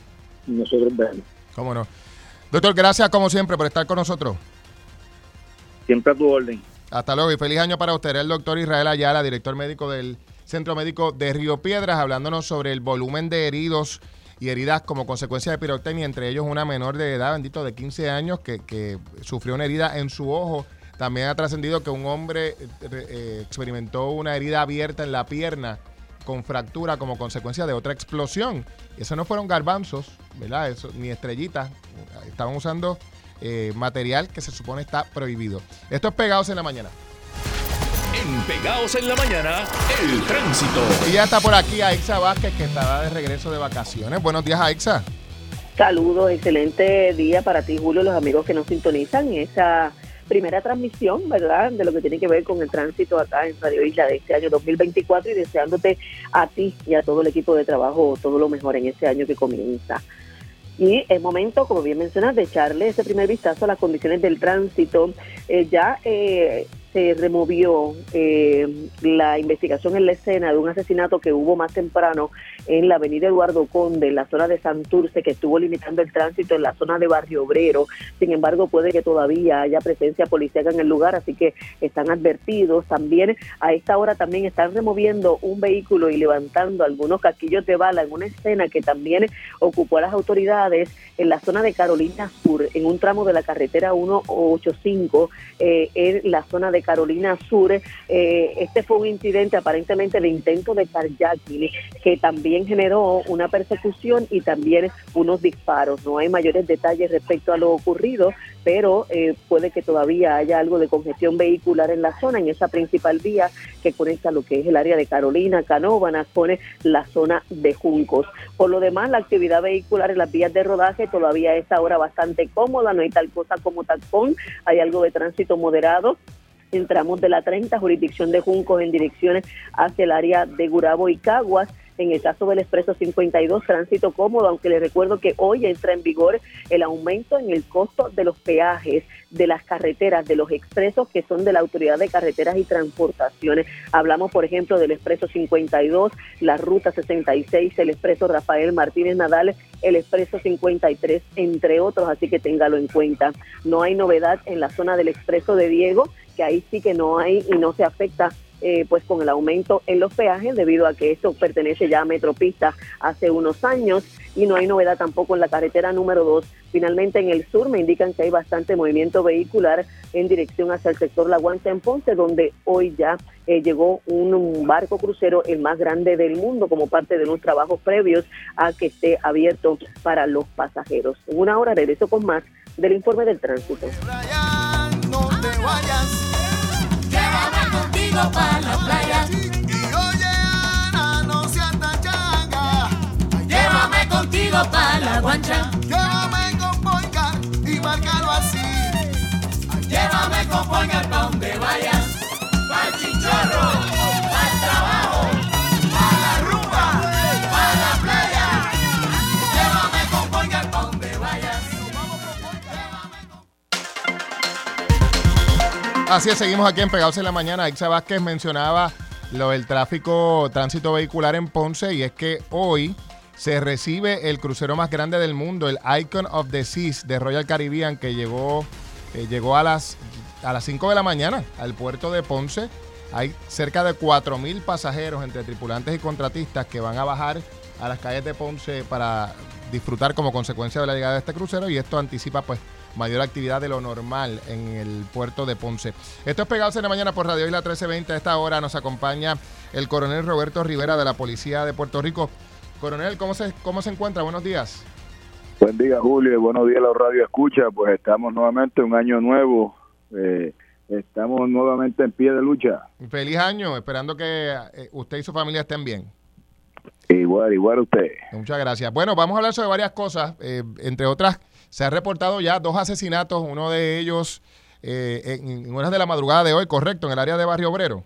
[0.47, 1.23] nosotros vemos.
[1.55, 1.87] ¿Cómo no?
[2.51, 4.35] Doctor, gracias como siempre por estar con nosotros.
[5.85, 6.61] Siempre a tu orden.
[6.91, 8.15] Hasta luego y feliz año para usted.
[8.15, 12.79] El doctor Israel Ayala, director médico del Centro Médico de Río Piedras, hablándonos sobre el
[12.79, 14.01] volumen de heridos
[14.39, 18.09] y heridas como consecuencia de pirotecnia, entre ellos una menor de edad, bendito, de 15
[18.09, 20.65] años, que, sufrió una herida en su ojo.
[20.99, 22.57] También ha trascendido que un hombre eh,
[22.91, 25.79] eh, experimentó una herida abierta en la pierna
[26.25, 28.65] con fractura como consecuencia de otra explosión.
[28.97, 30.69] Eso no fueron garbanzos, ¿verdad?
[30.69, 31.71] Eso, ni estrellitas.
[32.27, 32.99] Estaban usando
[33.39, 35.61] eh, material que se supone está prohibido.
[35.89, 36.89] Esto es Pegados en la Mañana.
[38.13, 39.63] En Pegados en la Mañana,
[40.03, 40.81] el tránsito.
[41.07, 44.21] Y ya está por aquí Aixa Vázquez, que estará de regreso de vacaciones.
[44.21, 45.01] Buenos días, Aixa.
[45.77, 49.93] Saludos, excelente día para ti, Julio, los amigos que nos sintonizan esa
[50.29, 53.83] primera transmisión, ¿verdad?, de lo que tiene que ver con el tránsito acá en Radio
[53.83, 55.97] Isla de este año 2024 y deseándote
[56.31, 59.25] a ti y a todo el equipo de trabajo todo lo mejor en este año
[59.25, 60.01] que comienza.
[60.77, 64.39] Y es momento, como bien mencionas, de echarle ese primer vistazo a las condiciones del
[64.39, 65.11] tránsito.
[65.49, 71.33] Eh, ya eh, se removió eh, la investigación en la escena de un asesinato que
[71.33, 72.31] hubo más temprano
[72.67, 76.55] en la avenida Eduardo Conde, en la zona de Santurce, que estuvo limitando el tránsito
[76.55, 77.87] en la zona de Barrio Obrero.
[78.17, 82.85] Sin embargo, puede que todavía haya presencia policial en el lugar, así que están advertidos.
[82.85, 88.03] También a esta hora también están removiendo un vehículo y levantando algunos casquillos de bala
[88.03, 89.27] en una escena que también
[89.59, 93.43] ocupó a las autoridades en la zona de Carolina Sur, en un tramo de la
[93.43, 97.71] carretera 185, eh, en la zona de Carolina Sur.
[97.71, 101.69] Eh, este fue un incidente aparentemente de intento de carjacking
[102.03, 106.05] que también generó una persecución y también unos disparos.
[106.05, 108.31] No hay mayores detalles respecto a lo ocurrido,
[108.63, 112.67] pero eh, puede que todavía haya algo de congestión vehicular en la zona, en esa
[112.67, 113.49] principal vía
[113.81, 118.27] que conecta lo que es el área de Carolina, Canóvanas, pone la zona de Juncos.
[118.57, 122.47] Por lo demás, la actividad vehicular en las vías de rodaje todavía es ahora bastante
[122.53, 126.17] cómoda, no hay tal cosa como tacón, hay algo de tránsito moderado
[126.71, 131.17] entramos de la 30, jurisdicción de Juncos en direcciones hacia el área de Gurabo y
[131.17, 131.69] Caguas.
[131.99, 136.01] En el caso del expreso 52, tránsito cómodo, aunque les recuerdo que hoy entra en
[136.01, 141.09] vigor el aumento en el costo de los peajes de las carreteras, de los expresos
[141.09, 143.67] que son de la Autoridad de Carreteras y Transportaciones.
[143.91, 149.97] Hablamos, por ejemplo, del expreso 52, la ruta 66, el expreso Rafael Martínez Nadal, el
[149.97, 153.33] expreso 53, entre otros, así que téngalo en cuenta.
[153.65, 157.19] No hay novedad en la zona del expreso de Diego, que ahí sí que no
[157.19, 158.29] hay y no se afecta
[158.61, 162.05] eh, pues con el aumento en los peajes debido a que esto pertenece ya a
[162.05, 164.03] Metropista hace unos años
[164.35, 166.45] y no hay novedad tampoco en la carretera número 2.
[166.71, 170.97] Finalmente en el sur me indican que hay bastante movimiento vehicular en dirección hacia el
[170.97, 173.17] sector La Guancha en Ponce, donde hoy ya
[173.47, 177.79] eh, llegó un, barco crucero, el más grande del mundo, como parte de unos trabajos
[177.81, 181.17] previos a que esté abierto para los pasajeros.
[181.27, 182.43] En una hora regreso con más
[182.77, 183.87] del informe del tránsito.
[185.09, 186.28] No te vayas,
[188.19, 189.27] llévame contigo para la playa.
[189.67, 192.89] Y oye, Ana, no seas tan changa.
[193.47, 195.71] Llévame contigo para la guancha.
[195.81, 198.59] Llévame con Boycar y márcalo así.
[199.87, 201.98] Llévame con Boycar pa' donde vayas.
[216.09, 217.69] Así es, seguimos aquí en Pegados en la Mañana.
[217.69, 218.91] Ixa Vázquez mencionaba
[219.31, 222.95] lo del tráfico, tránsito vehicular en Ponce y es que hoy
[223.37, 227.45] se recibe el crucero más grande del mundo, el Icon of the Seas de Royal
[227.45, 228.65] Caribbean que llegó,
[229.13, 229.97] eh, llegó a las,
[230.41, 232.69] a las 5 de la mañana al puerto de Ponce.
[233.13, 237.39] Hay cerca de 4.000 pasajeros entre tripulantes y contratistas que van a bajar
[237.79, 239.35] a las calles de Ponce para
[239.71, 242.59] disfrutar como consecuencia de la llegada de este crucero y esto anticipa pues
[242.95, 245.93] mayor actividad de lo normal en el puerto de Ponce.
[246.25, 248.13] Esto es Pegados en la Mañana por Radio Isla 1320.
[248.13, 249.35] A esta hora nos acompaña
[249.73, 252.29] el coronel Roberto Rivera de la Policía de Puerto Rico.
[252.81, 254.23] Coronel, ¿cómo se, cómo se encuentra?
[254.23, 254.85] Buenos días.
[255.59, 257.63] Buen día, Julio, y buenos días, la radio escucha.
[257.73, 259.75] Pues estamos nuevamente un año nuevo.
[260.15, 260.53] Eh,
[260.87, 262.87] estamos nuevamente en pie de lucha.
[263.09, 266.05] Feliz año, esperando que eh, usted y su familia estén bien.
[267.09, 268.07] Igual, igual usted.
[268.31, 268.93] Muchas gracias.
[268.93, 272.75] Bueno, vamos a hablar sobre varias cosas, eh, entre otras, se han reportado ya dos
[272.75, 274.41] asesinatos, uno de ellos
[274.81, 277.71] eh, en, en horas de la madrugada de hoy, correcto, en el área de Barrio
[277.71, 278.03] Obrero.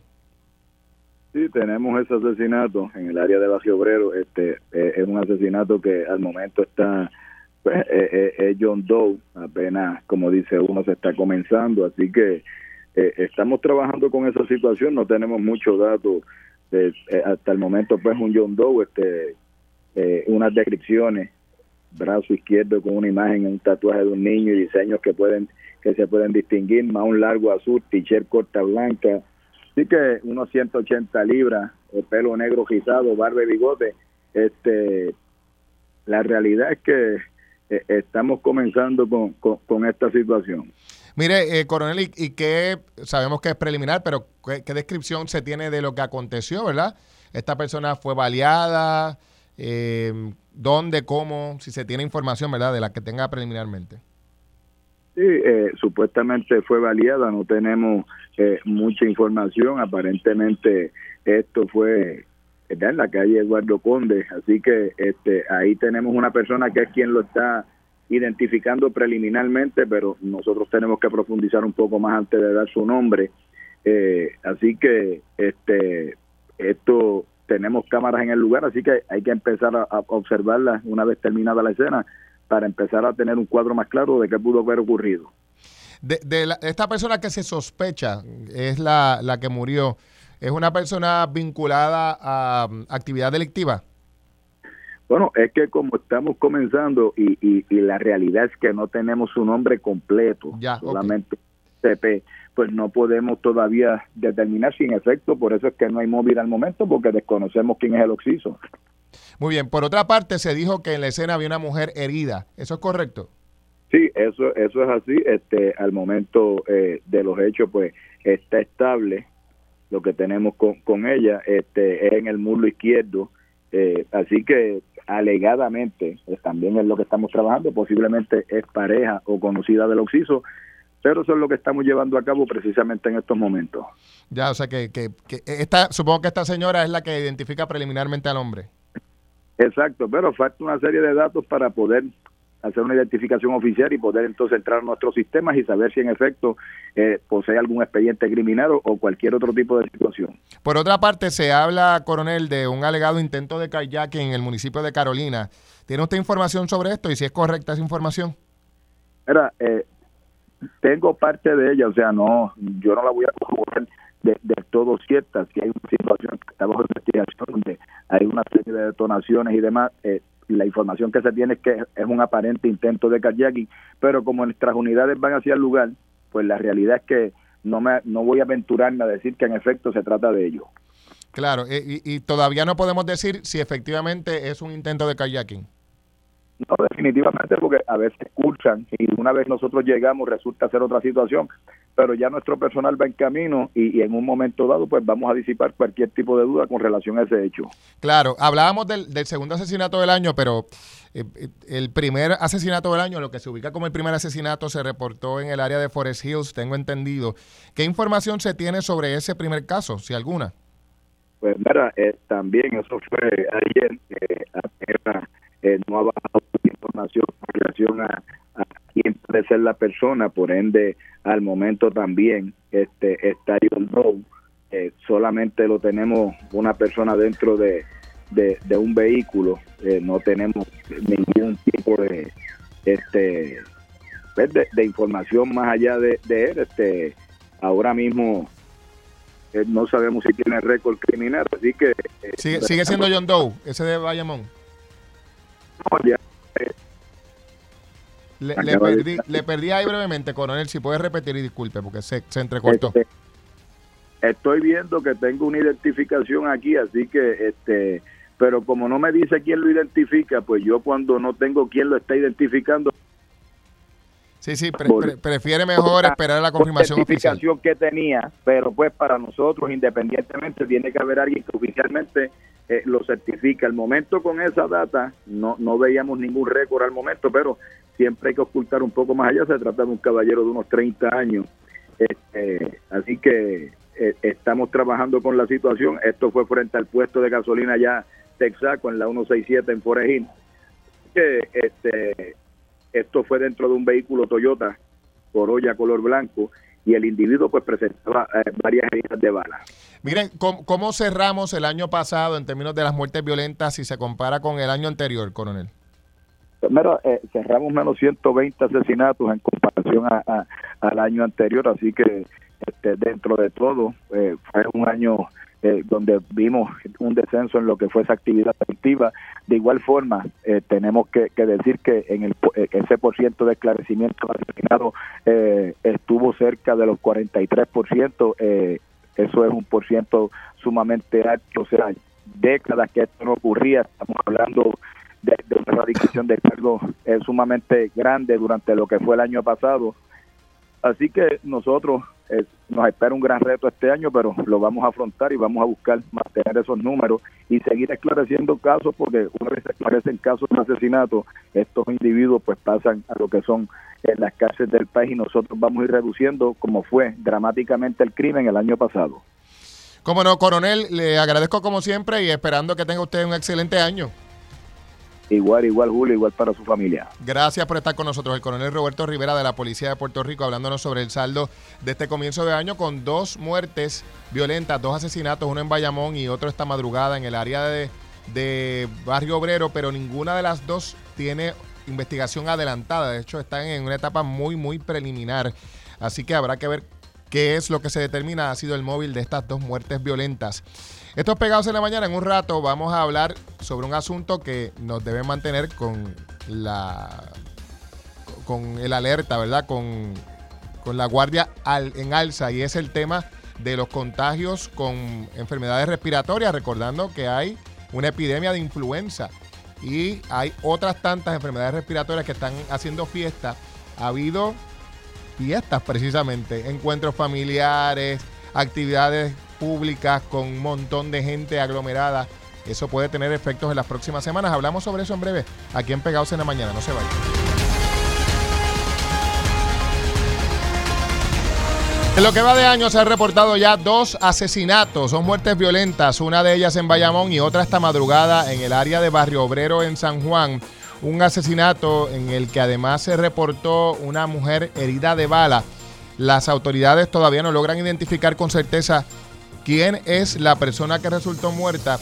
[1.34, 4.14] Sí, tenemos ese asesinato en el área de Barrio Obrero.
[4.14, 7.10] Este eh, es un asesinato que al momento está
[7.64, 12.44] pues, eh, eh, es John Doe, apenas como dice uno se está comenzando, así que
[12.96, 14.94] eh, estamos trabajando con esa situación.
[14.94, 16.22] No tenemos muchos datos
[16.70, 17.98] de, eh, hasta el momento.
[17.98, 19.36] Pues un John Doe, este,
[19.96, 21.32] eh, unas descripciones,
[21.98, 25.50] brazo izquierdo con una imagen, un tatuaje de un niño y diseños que pueden
[25.82, 29.22] que se pueden distinguir, más un largo azul, t-shirt corta blanca,
[29.74, 33.96] Así que unos 180 libras, el pelo negro rizado, barba y bigote.
[34.34, 35.16] Este,
[36.06, 37.16] la realidad es que
[37.72, 40.72] eh, estamos comenzando con, con, esta situación.
[41.16, 45.42] Mire, eh, coronel, ¿y, y qué, sabemos que es preliminar, pero ¿qué, qué descripción se
[45.42, 46.96] tiene de lo que aconteció, verdad?
[47.34, 49.18] Esta persona fue baleada,
[49.58, 50.14] eh,
[50.54, 53.98] dónde, cómo, si se tiene información, ¿verdad?, de la que tenga preliminarmente.
[55.16, 58.06] Sí, eh, supuestamente fue baleada, no tenemos
[58.38, 60.92] eh, mucha información, aparentemente
[61.24, 62.26] esto fue
[62.70, 67.14] en la calle Eduardo Conde, así que este ahí tenemos una persona que es quien
[67.14, 67.66] lo está
[68.10, 73.30] identificando preliminarmente, pero nosotros tenemos que profundizar un poco más antes de dar su nombre,
[73.86, 76.18] eh, así que este
[76.58, 81.04] esto tenemos cámaras en el lugar, así que hay que empezar a, a observarlas una
[81.04, 82.06] vez terminada la escena
[82.48, 85.32] para empezar a tener un cuadro más claro de qué pudo haber ocurrido.
[86.02, 88.22] De, de la- esta persona que se sospecha
[88.54, 89.98] es la, la que murió,
[90.42, 93.84] ¿es una persona vinculada a um, actividad delictiva?
[95.10, 99.30] Bueno, es que como estamos comenzando y, y, y la realidad es que no tenemos
[99.32, 101.38] su nombre completo, Ya, solamente
[101.82, 102.24] CP,
[102.56, 106.48] pues no podemos todavía determinar sin efecto, por eso es que no hay móvil al
[106.48, 108.60] momento, porque desconocemos quién es el occiso.
[109.40, 109.70] Muy bien.
[109.70, 112.48] Por otra parte, se dijo que en la escena había una mujer herida.
[112.58, 113.30] ¿Eso es correcto?
[113.92, 115.16] Sí, eso eso es así.
[115.26, 119.28] Este, al momento eh, de los hechos, pues está estable.
[119.92, 123.30] Lo que tenemos con, con ella este, es en el muslo izquierdo.
[123.72, 127.72] Eh, así que alegadamente, pues, también es lo que estamos trabajando.
[127.72, 130.44] Posiblemente es pareja o conocida del occiso,
[131.04, 133.86] pero eso es lo que estamos llevando a cabo precisamente en estos momentos.
[134.30, 137.68] Ya, o sea que, que, que esta, supongo que esta señora es la que identifica
[137.68, 138.70] preliminarmente al hombre.
[139.58, 142.06] Exacto, pero falta una serie de datos para poder
[142.64, 146.10] hacer una identificación oficial y poder entonces entrar a nuestros sistemas y saber si en
[146.10, 146.56] efecto
[146.96, 150.40] eh, posee algún expediente criminal o, o cualquier otro tipo de situación.
[150.64, 154.82] Por otra parte, se habla, coronel, de un alegado intento de kayaking en el municipio
[154.82, 155.50] de Carolina.
[155.86, 158.34] ¿Tiene usted información sobre esto y si es correcta esa información?
[159.28, 159.86] Mira, eh,
[160.82, 163.88] tengo parte de ella, o sea, no, yo no la voy a corroborar
[164.24, 165.46] de, de todo cierta.
[165.54, 169.60] Si hay una situación que está bajo investigación donde hay una serie de detonaciones y
[169.62, 173.70] demás, eh, la información que se tiene es que es un aparente intento de kayaking,
[174.00, 175.90] pero como nuestras unidades van hacia el lugar,
[176.32, 179.54] pues la realidad es que no me no voy a aventurarme a decir que en
[179.54, 180.66] efecto se trata de ello.
[181.32, 185.66] Claro, y, y todavía no podemos decir si efectivamente es un intento de kayaking.
[186.70, 191.50] No, definitivamente, porque a veces escuchan y una vez nosotros llegamos resulta ser otra situación,
[191.96, 195.34] pero ya nuestro personal va en camino y, en un momento dado pues vamos a
[195.34, 197.64] disipar cualquier tipo de duda con relación a ese hecho.
[198.00, 200.66] Claro, hablábamos del, segundo asesinato del año, pero
[201.14, 204.70] eh, eh, el primer asesinato del año, lo que se ubica como el primer asesinato,
[204.70, 207.36] se reportó en el área de Forest Hills, tengo entendido.
[207.74, 210.54] ¿Qué información se tiene sobre ese primer caso, si alguna?
[211.44, 214.46] Pues mira, eh, también eso fue ayer, eh,
[215.88, 216.44] no ha bajado
[216.84, 218.24] información en relación a,
[218.94, 224.22] quién puede ser la persona, por ende, al momento también este está John Doe,
[224.72, 227.86] eh, solamente lo tenemos una persona dentro de,
[228.32, 232.32] de, un vehículo, eh, no tenemos ningún tipo de
[232.86, 233.58] este
[234.36, 237.16] pues, de, información más allá de, él, este
[237.62, 238.48] ahora mismo
[239.54, 241.94] eh, no sabemos si tiene récord criminal, así que...
[242.38, 244.42] sigue, sigue siendo John Doe, ese de Bayamón.
[248.40, 252.88] Le, perdí, ahí brevemente, coronel, si puede repetir y disculpe, porque se, se entrecortó.
[252.88, 253.08] Este,
[254.22, 258.02] estoy viendo que tengo una identificación aquí, así que, este,
[258.38, 261.98] pero como no me dice quién lo identifica, pues yo cuando no tengo quién lo
[261.98, 262.94] está identificando.
[264.40, 267.40] Sí, sí, prefiere mejor esperar la confirmación oficial.
[267.62, 272.30] que tenía, pero pues para nosotros, independientemente, tiene que haber alguien que oficialmente
[272.70, 273.68] eh, lo certifica.
[273.68, 277.58] El momento con esa data no, no veíamos ningún récord al momento, pero
[277.98, 279.46] siempre hay que ocultar un poco más allá.
[279.46, 281.46] Se trata de un caballero de unos 30 años.
[282.00, 286.00] Este, así que eh, estamos trabajando con la situación.
[286.04, 288.06] Esto fue frente al puesto de gasolina ya
[288.38, 290.28] Texaco en la 167 en Forest
[291.14, 292.36] Que, este,
[292.92, 294.78] esto fue dentro de un vehículo Toyota
[295.32, 296.52] Corolla color blanco
[296.86, 299.62] y el individuo pues presentaba eh, varias heridas de bala.
[300.04, 304.42] Miren, ¿cómo, cerramos el año pasado en términos de las muertes violentas si se compara
[304.42, 305.70] con el año anterior, coronel?
[306.60, 310.46] Primero, eh, cerramos menos 120 asesinatos en comparación a,
[310.82, 312.26] al año anterior, así que
[312.66, 315.28] este, dentro de todo eh, fue un año
[315.64, 319.14] eh, donde vimos un descenso en lo que fue esa actividad activa.
[319.48, 323.54] De igual forma, eh, tenemos que, decir que en el, eh, ese por ciento de
[323.54, 324.94] esclarecimiento asesinado
[325.84, 328.80] estuvo cerca de los 43%, eh,
[329.16, 331.88] eso es un por ciento sumamente alto, o sea,
[332.26, 334.80] décadas que esto no ocurría, estamos hablando
[335.22, 336.82] de, una erradicación de cargos
[337.26, 339.96] sumamente grande durante lo que fue el año pasado.
[340.82, 344.88] Así que nosotros eh, nos espera un gran reto este año, pero lo vamos a
[344.88, 349.64] afrontar y vamos a buscar mantener esos números y seguir esclareciendo casos, porque una vez
[349.64, 353.70] se esclarecen casos de asesinato, estos individuos pues pasan a lo que son
[354.04, 358.14] en las cárceles del país y nosotros vamos a ir reduciendo, como fue dramáticamente el
[358.14, 359.22] crimen el año pasado.
[360.02, 364.10] Como no, coronel, le agradezco como siempre y esperando que tenga usted un excelente año.
[365.30, 367.08] Igual, igual, Julio, igual para su familia.
[367.26, 368.36] Gracias por estar con nosotros.
[368.36, 371.50] El coronel Roberto Rivera de la Policía de Puerto Rico hablándonos sobre el saldo
[371.82, 376.28] de este comienzo de año con dos muertes violentas, dos asesinatos, uno en Bayamón y
[376.28, 377.90] otro esta madrugada en el área de,
[378.34, 381.54] de Barrio Obrero, pero ninguna de las dos tiene
[381.88, 383.12] investigación adelantada.
[383.12, 385.54] De hecho, están en una etapa muy, muy preliminar.
[386.00, 386.84] Así que habrá que ver
[387.30, 390.64] qué es lo que se determina ha sido el móvil de estas dos muertes violentas.
[391.16, 394.74] Estos pegados en la mañana, en un rato vamos a hablar sobre un asunto que
[394.80, 396.16] nos debe mantener con
[396.48, 397.30] la
[398.46, 399.68] con el alerta, ¿verdad?
[399.68, 400.14] Con,
[400.92, 403.24] la guardia en alza y es el tema
[403.60, 407.58] de los contagios con enfermedades respiratorias, recordando que hay
[407.94, 409.30] una epidemia de influenza
[409.82, 413.56] y hay otras tantas enfermedades respiratorias que están haciendo fiesta.
[413.98, 414.56] Ha habido
[415.38, 418.20] fiestas precisamente, encuentros familiares,
[418.54, 422.28] actividades públicas con un montón de gente aglomerada.
[422.66, 424.52] Eso puede tener efectos en las próximas semanas.
[424.52, 426.74] Hablamos sobre eso en breve aquí en Pegados en la Mañana.
[426.74, 427.10] No se vayan.
[432.16, 436.22] En lo que va de año se han reportado ya dos asesinatos, son muertes violentas,
[436.22, 439.82] una de ellas en Bayamón y otra esta madrugada en el área de Barrio Obrero
[439.82, 440.62] en San Juan.
[441.02, 445.64] Un asesinato en el que además se reportó una mujer herida de bala.
[446.20, 449.06] Las autoridades todavía no logran identificar con certeza
[449.66, 452.00] quién es la persona que resultó muerta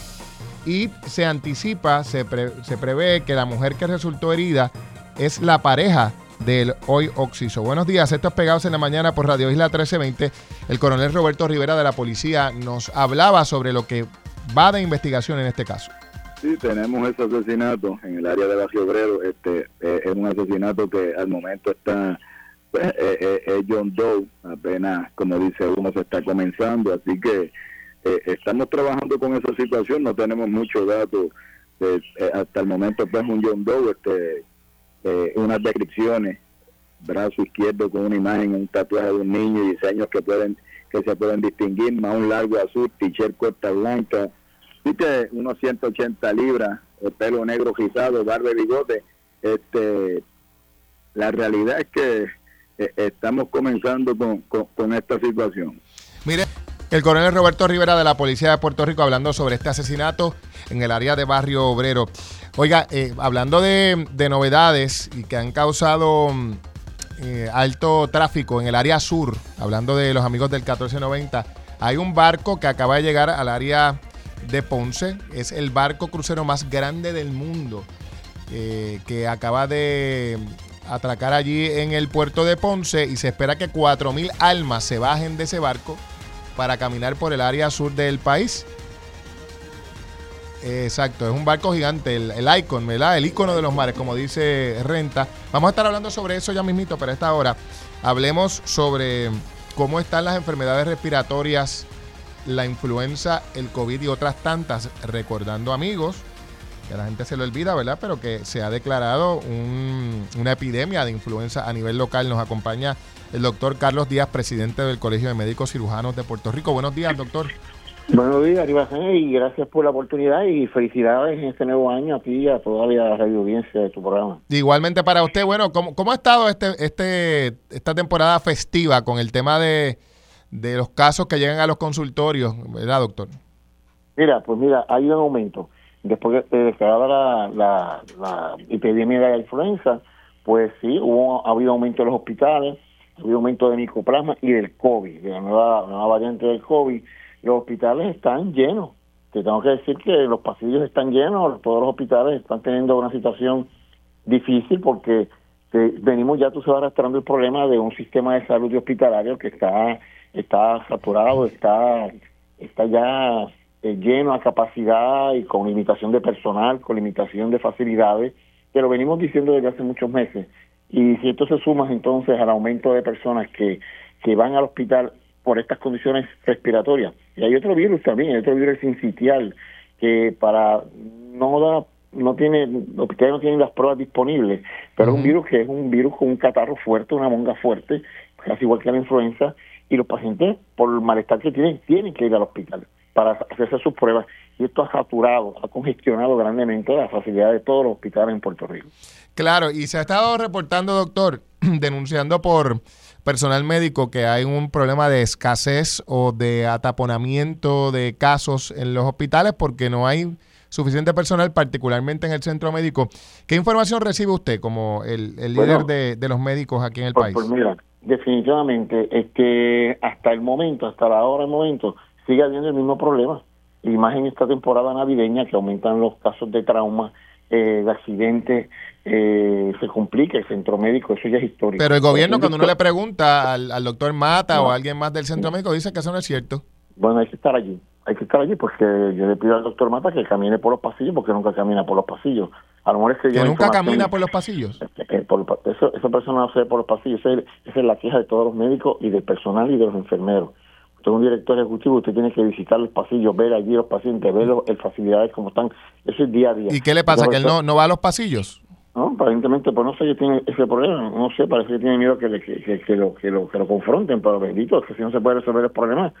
[0.64, 2.24] y se anticipa, se,
[2.62, 4.70] se prevé que la mujer que resultó herida
[5.18, 6.12] es la pareja
[6.44, 7.62] del hoy Oxiso.
[7.62, 10.32] Buenos días, estos pegados en la mañana por Radio Isla 1320.
[10.68, 14.06] El coronel Roberto Rivera de la policía nos hablaba sobre lo que
[14.56, 15.90] va de investigación en este caso.
[16.40, 19.22] Sí, tenemos ese asesinato en el área de Barrio Obrero.
[19.22, 22.18] Este, eh, es un asesinato que al momento está
[22.72, 27.52] pues, eh, eh, eh, John Doe, apenas, como dice uno, se está comenzando, así que
[28.26, 31.26] estamos trabajando con esa situación, no tenemos muchos datos,
[32.32, 36.38] hasta el momento pues un John Doe, este, unas descripciones,
[37.06, 40.56] brazo izquierdo con una imagen, un tatuaje de un niño y diseños que pueden
[40.90, 44.30] que se pueden distinguir, más un largo azul, t-shirt corta blanca,
[44.84, 49.02] viste, unos 180 libras, el pelo negro rizado, barba y bigote,
[49.40, 50.22] este,
[51.14, 52.26] la realidad es que eh,
[52.96, 55.80] estamos comenzando con, esta situación.
[56.24, 56.44] Mire,
[56.90, 60.34] el coronel Roberto Rivera de la Policía de Puerto Rico hablando sobre este asesinato
[60.70, 62.08] en el área de Barrio Obrero.
[62.56, 66.52] Oiga, eh, hablando de, novedades y que han causado mm,
[67.22, 71.46] eh, alto tráfico en el área sur, hablando de los amigos del 1490,
[71.80, 74.00] hay un barco que acaba de llegar al área
[74.48, 75.16] de Ponce.
[75.32, 77.84] Es el barco crucero más grande del mundo
[78.50, 80.38] que acaba de
[80.88, 85.36] atracar allí en el puerto de Ponce y se espera que 4.000 almas se bajen
[85.36, 85.96] de ese barco
[86.56, 88.66] para caminar por el área sur del país.
[90.62, 93.18] Exacto, es un barco gigante, el, el icon, ¿verdad?
[93.18, 95.26] El icono de los mares, como dice Renta.
[95.50, 97.56] Vamos a estar hablando sobre eso ya mismito, pero a esta hora
[98.02, 99.30] hablemos sobre
[99.74, 101.86] cómo están las enfermedades respiratorias,
[102.46, 106.16] la influenza, el COVID y otras tantas, recordando amigos
[106.88, 107.98] que la gente se lo olvida, ¿verdad?
[108.00, 109.40] Pero que se ha declarado
[110.38, 112.28] una epidemia de influenza a nivel local.
[112.28, 112.96] Nos acompaña
[113.32, 116.72] el doctor Carlos Díaz, presidente del Colegio de Médicos Cirujanos de Puerto Rico.
[116.72, 117.46] Buenos días, doctor.
[118.08, 122.48] Buenos días, y gracias por la oportunidad y felicidades en este nuevo año aquí y
[122.48, 124.40] a toda la radio audiencia de tu programa.
[124.48, 129.30] Igualmente para usted, bueno, ¿cómo, cómo ha estado este, este, esta temporada festiva con el
[129.30, 129.98] tema de,
[130.50, 133.28] de los casos que llegan a los consultorios, ¿verdad, doctor?
[134.16, 135.70] Mira, pues mira, hay un aumento
[136.02, 140.00] después de declarada la, la, epidemia de la influenza,
[140.44, 142.78] pues sí, hubo, ha habido aumento de los hospitales,
[143.16, 147.02] ha habido aumento de micoplasma y del COVID, de la nueva, nueva variante del COVID.
[147.42, 148.90] Los hospitales están llenos.
[149.32, 153.10] Te tengo que decir que los pasillos están llenos, todos los hospitales están teniendo una
[153.10, 153.66] situación
[154.26, 155.28] difícil porque
[155.72, 159.48] venimos ya, tú se va arrastrando el problema de un sistema de salud hospitalario que
[159.48, 159.98] está
[160.34, 162.10] está saturado, está
[162.58, 163.46] está ya
[163.82, 168.32] eh, lleno a capacidad y con limitación de personal, con limitación de facilidades,
[168.72, 170.46] que lo venimos diciendo desde hace muchos meses.
[170.88, 173.80] Y si esto se suma entonces al aumento de personas que,
[174.22, 175.12] que van al hospital
[175.42, 179.54] por estas condiciones respiratorias, y hay otro virus también, hay otro virus sincitial,
[179.98, 180.84] que para
[181.32, 184.62] no da no tiene, los hospitales no tienen las pruebas disponibles,
[184.96, 188.02] pero es un virus que es un virus con un catarro fuerte, una monga fuerte,
[188.36, 189.56] casi igual que la influenza,
[189.88, 193.78] y los pacientes, por el malestar que tienen, tienen que ir al hospital para hacerse
[193.78, 194.26] sus pruebas
[194.58, 198.66] y esto ha saturado, ha congestionado grandemente la facilidad de todos los hospitales en Puerto
[198.66, 198.88] Rico.
[199.34, 202.80] Claro, y se ha estado reportando, doctor, denunciando por
[203.24, 209.04] personal médico que hay un problema de escasez o de ataponamiento de casos en los
[209.04, 210.36] hospitales porque no hay
[210.68, 213.08] suficiente personal, particularmente en el centro médico.
[213.46, 217.34] ¿Qué información recibe usted como el, líder de, los médicos aquí en el pues, país?
[217.34, 221.94] Pues mira, definitivamente, que hasta el momento, hasta la hora del momento,
[222.26, 223.42] sigue habiendo el mismo problema.
[223.82, 227.12] Y más en esta temporada navideña que aumentan los casos de trauma,
[227.50, 228.70] eh, de accidentes,
[229.04, 231.82] eh, se complica el centro médico, eso ya es histórico.
[231.82, 235.24] Pero el gobierno cuando uno le pregunta al, doctor Mata o a alguien más del
[235.24, 236.62] centro médico dice que eso no es cierto.
[236.94, 239.90] Bueno, hay que estar allí, hay que estar allí porque yo le pido al doctor
[239.90, 242.48] Mata que camine por los pasillos porque nunca camina por los pasillos.
[242.84, 244.80] A lo mejor es que, ¿Que nunca camina por los pasillos.
[244.80, 245.26] Eh,
[245.94, 248.54] esa persona no se ve por los pasillos, esa es la queja de todos los
[248.54, 250.50] médicos y del personal y de los enfermeros
[251.02, 254.32] usted es un director ejecutivo, usted tiene que visitar los pasillos, ver allí los pacientes,
[254.32, 255.70] ver las facilidades como están.
[256.04, 256.68] Eso es día a día.
[256.70, 257.26] ¿Y qué le pasa?
[257.28, 258.62] ¿Que él no, no va a los pasillos?
[258.94, 262.18] No, aparentemente, pues no sé que tiene ese problema, no sé, parece que tiene miedo
[262.18, 265.10] que, le, que, que, lo, que, lo, que lo confronten, pero bendito, que si no
[265.10, 266.12] se puede resolver el problema,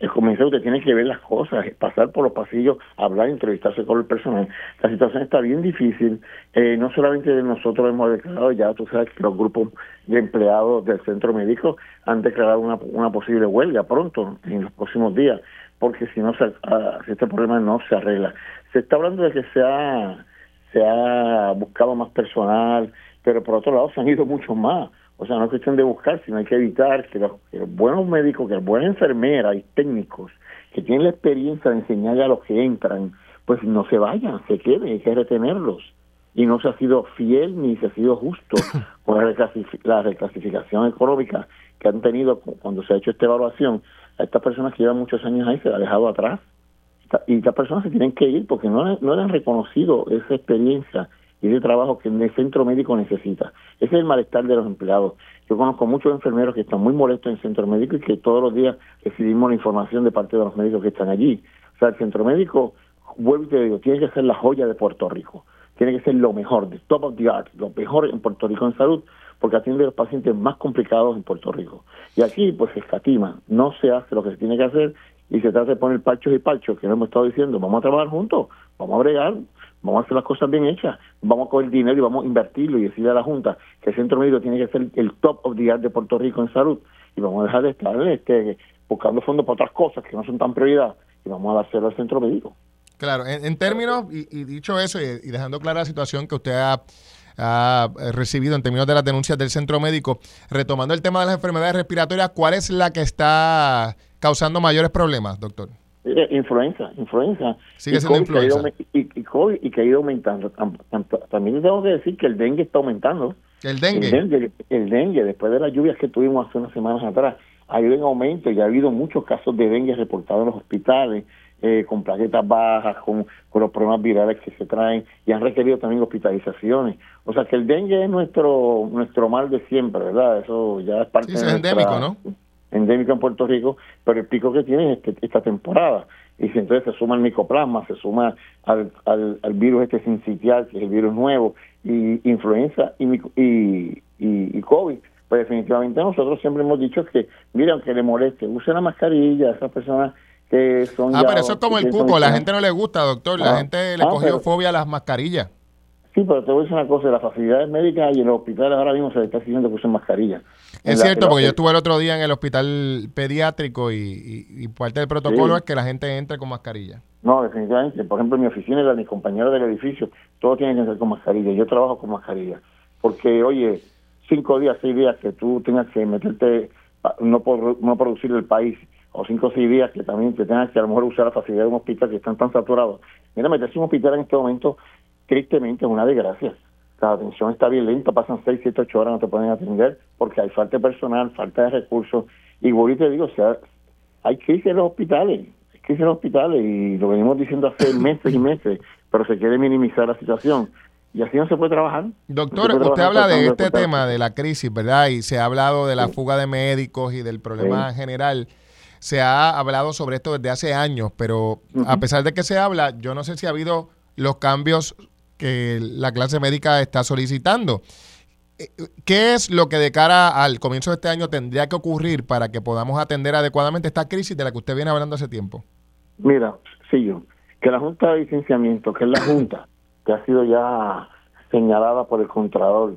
[0.00, 3.98] el comienzo usted tiene que ver las cosas, pasar por los pasillos, hablar, entrevistarse con
[3.98, 4.48] el personal.
[4.82, 6.20] La situación está bien difícil,
[6.54, 9.68] eh, no solamente nosotros hemos declarado, ya tú sabes que los grupos
[10.06, 11.76] de empleados del centro médico
[12.06, 15.40] han declarado una, una posible huelga pronto, en los próximos días,
[15.78, 18.34] porque si no se, ah, si este problema no se arregla.
[18.72, 20.24] Se está hablando de que se ha
[20.72, 22.92] se ha buscado más personal,
[23.22, 24.90] pero por otro lado se han ido muchos más.
[25.20, 27.32] O sea, no es cuestión de buscar, sino hay que evitar que los,
[27.68, 30.32] buenos médicos, que las buenas enfermeras y técnicos
[30.72, 33.12] que tienen la experiencia de enseñarle a los que entran,
[33.44, 35.82] pues no se vayan, se queden, hay que retenerlos.
[36.34, 38.56] Y no se ha sido fiel ni se ha sido justo
[39.04, 41.46] con la, reclasificación económica
[41.78, 43.82] que han tenido cuando se ha hecho esta evaluación.
[44.18, 46.40] A estas personas que llevan muchos años ahí se ha dejado atrás
[47.26, 51.10] y las personas se tienen que ir porque no, no le han reconocido esa experiencia
[51.42, 53.52] y de trabajo que el centro médico necesita.
[53.76, 55.14] Ese es el malestar de los empleados.
[55.48, 58.42] Yo conozco muchos enfermeros que están muy molestos en el centro médico y que todos
[58.42, 61.42] los días recibimos la información de parte de los médicos que están allí.
[61.76, 62.74] O sea, el centro médico,
[63.16, 65.44] vuelvo y te digo, tiene que ser la joya de Puerto Rico.
[65.76, 68.66] Tiene que ser lo mejor, de top of the art, lo mejor en Puerto Rico
[68.66, 69.02] en salud,
[69.38, 71.84] porque atiende a los pacientes más complicados en Puerto Rico.
[72.16, 74.94] Y aquí, pues, se escatima, no se hace lo que se tiene que hacer
[75.30, 77.82] y se trata de poner pachos y pachos, que no hemos estado diciendo, vamos a
[77.82, 79.34] trabajar juntos, vamos a bregar,
[79.82, 82.78] vamos a hacer las cosas bien hechas, vamos a coger dinero y vamos a invertirlo
[82.78, 85.56] y decirle a la Junta que el centro médico tiene que ser el top of
[85.56, 86.78] the art de Puerto Rico en salud
[87.16, 88.58] y vamos a dejar de estar este,
[88.88, 91.96] buscando fondos para otras cosas que no son tan prioridad y vamos a hacerlo al
[91.96, 92.54] centro médico.
[92.98, 96.82] Claro, en, términos, y, dicho eso, y, dejando clara la situación que usted ha,
[97.38, 100.20] ha, recibido en términos de las denuncias del centro médico,
[100.50, 105.40] retomando el tema de las enfermedades respiratorias, ¿cuál es la que está causando mayores problemas,
[105.40, 105.70] doctor?
[106.04, 107.56] Eh, influenza, influenza.
[107.76, 108.70] Sigue siendo influenza.
[108.92, 110.50] y, COVID, y que ha ido aumentando.
[111.30, 113.34] También tengo que decir que el dengue está aumentando.
[113.62, 114.50] ¿El dengue?
[114.70, 117.36] El dengue, después de las lluvias que tuvimos hace unas semanas atrás,
[117.68, 121.24] ha ido en aumento y ha habido muchos casos de dengue reportados en los hospitales,
[121.62, 125.76] eh, con plaquetas bajas, con, con los problemas virales que se traen y han requerido
[125.76, 126.96] también hospitalizaciones.
[127.24, 130.38] O sea que el dengue es nuestro nuestro mal de siempre, ¿verdad?
[130.38, 132.16] Eso ya es parte sí, es endémico, ¿no?
[132.70, 136.06] Endémico en Puerto Rico, pero el pico que tiene es este, esta temporada.
[136.38, 140.78] Y si entonces se suma el micoplasma, se suma al, al, virus este sincitial, que
[140.78, 141.54] es el virus nuevo,
[141.84, 143.04] y influenza y,
[143.36, 144.98] y, y, COVID,
[145.28, 149.70] pues definitivamente nosotros siempre hemos dicho que, mira, aunque le moleste, use la mascarilla, esas
[149.70, 150.14] personas
[150.48, 151.14] que son...
[151.14, 153.58] Ah, pero eso es como el cuco, la gente no le gusta, doctor, la ah.
[153.58, 155.48] gente le ah, cogió fobia a las mascarillas.
[156.14, 158.76] Sí, pero te voy a decir una cosa, las facilidades médicas y en los hospitales
[158.76, 160.42] ahora mismo se está exigiendo que usen mascarilla.
[160.82, 165.08] Es cierto, porque yo estuve el otro día en el hospital pediátrico y, parte del
[165.08, 167.00] protocolo es que la gente entre con mascarilla.
[167.22, 168.02] No, definitivamente.
[168.02, 170.08] Por ejemplo, en mi oficina y la de mis compañeros del edificio,
[170.40, 171.52] todos tienen que entrar con mascarilla.
[171.52, 172.60] Yo trabajo con mascarilla.
[173.00, 173.80] Porque, oye,
[174.28, 176.70] cinco días, seis días que tú tengas que meterte,
[177.20, 178.78] no, por, no producir el país,
[179.12, 181.32] o cinco o seis días que también te tengas que a lo mejor usar la
[181.32, 183.00] facilidad de un hospital que están tan saturados.
[183.36, 184.76] Mira, meterse en un hospital en este momento,
[185.30, 186.54] tristemente, es una desgracia
[187.00, 190.40] la atención está bien lenta, pasan 6, 7, 8 horas, no te pueden atender porque
[190.40, 192.26] hay falta de personal, falta de recursos.
[192.60, 193.58] Y voy y te digo, o sea,
[194.22, 197.94] hay crisis en los hospitales, hay crisis en los hospitales y lo venimos diciendo hace
[197.98, 200.70] meses y meses, pero se quiere minimizar la situación.
[201.12, 202.04] Y así no se puede trabajar.
[202.28, 205.08] Doctor, usted habla de este tema de la crisis, ¿verdad?
[205.08, 208.48] Y se ha hablado de la fuga de médicos y del problema en general.
[209.00, 212.96] Se ha hablado sobre esto desde hace años, pero a pesar de que se habla,
[212.98, 214.94] yo no sé si ha habido los cambios
[215.40, 217.80] que la clase médica está solicitando.
[218.58, 218.68] Eh,
[219.06, 222.50] ¿Qué es lo que de cara al comienzo de este año tendría que ocurrir para
[222.50, 225.64] que podamos atender adecuadamente esta crisis de la que usted viene hablando hace tiempo?
[226.18, 226.54] Mira,
[226.90, 227.10] sí,
[227.62, 229.66] que la Junta de Licenciamiento, que es la Junta
[230.04, 231.08] que ha sido ya
[231.50, 232.96] señalada por el Contralor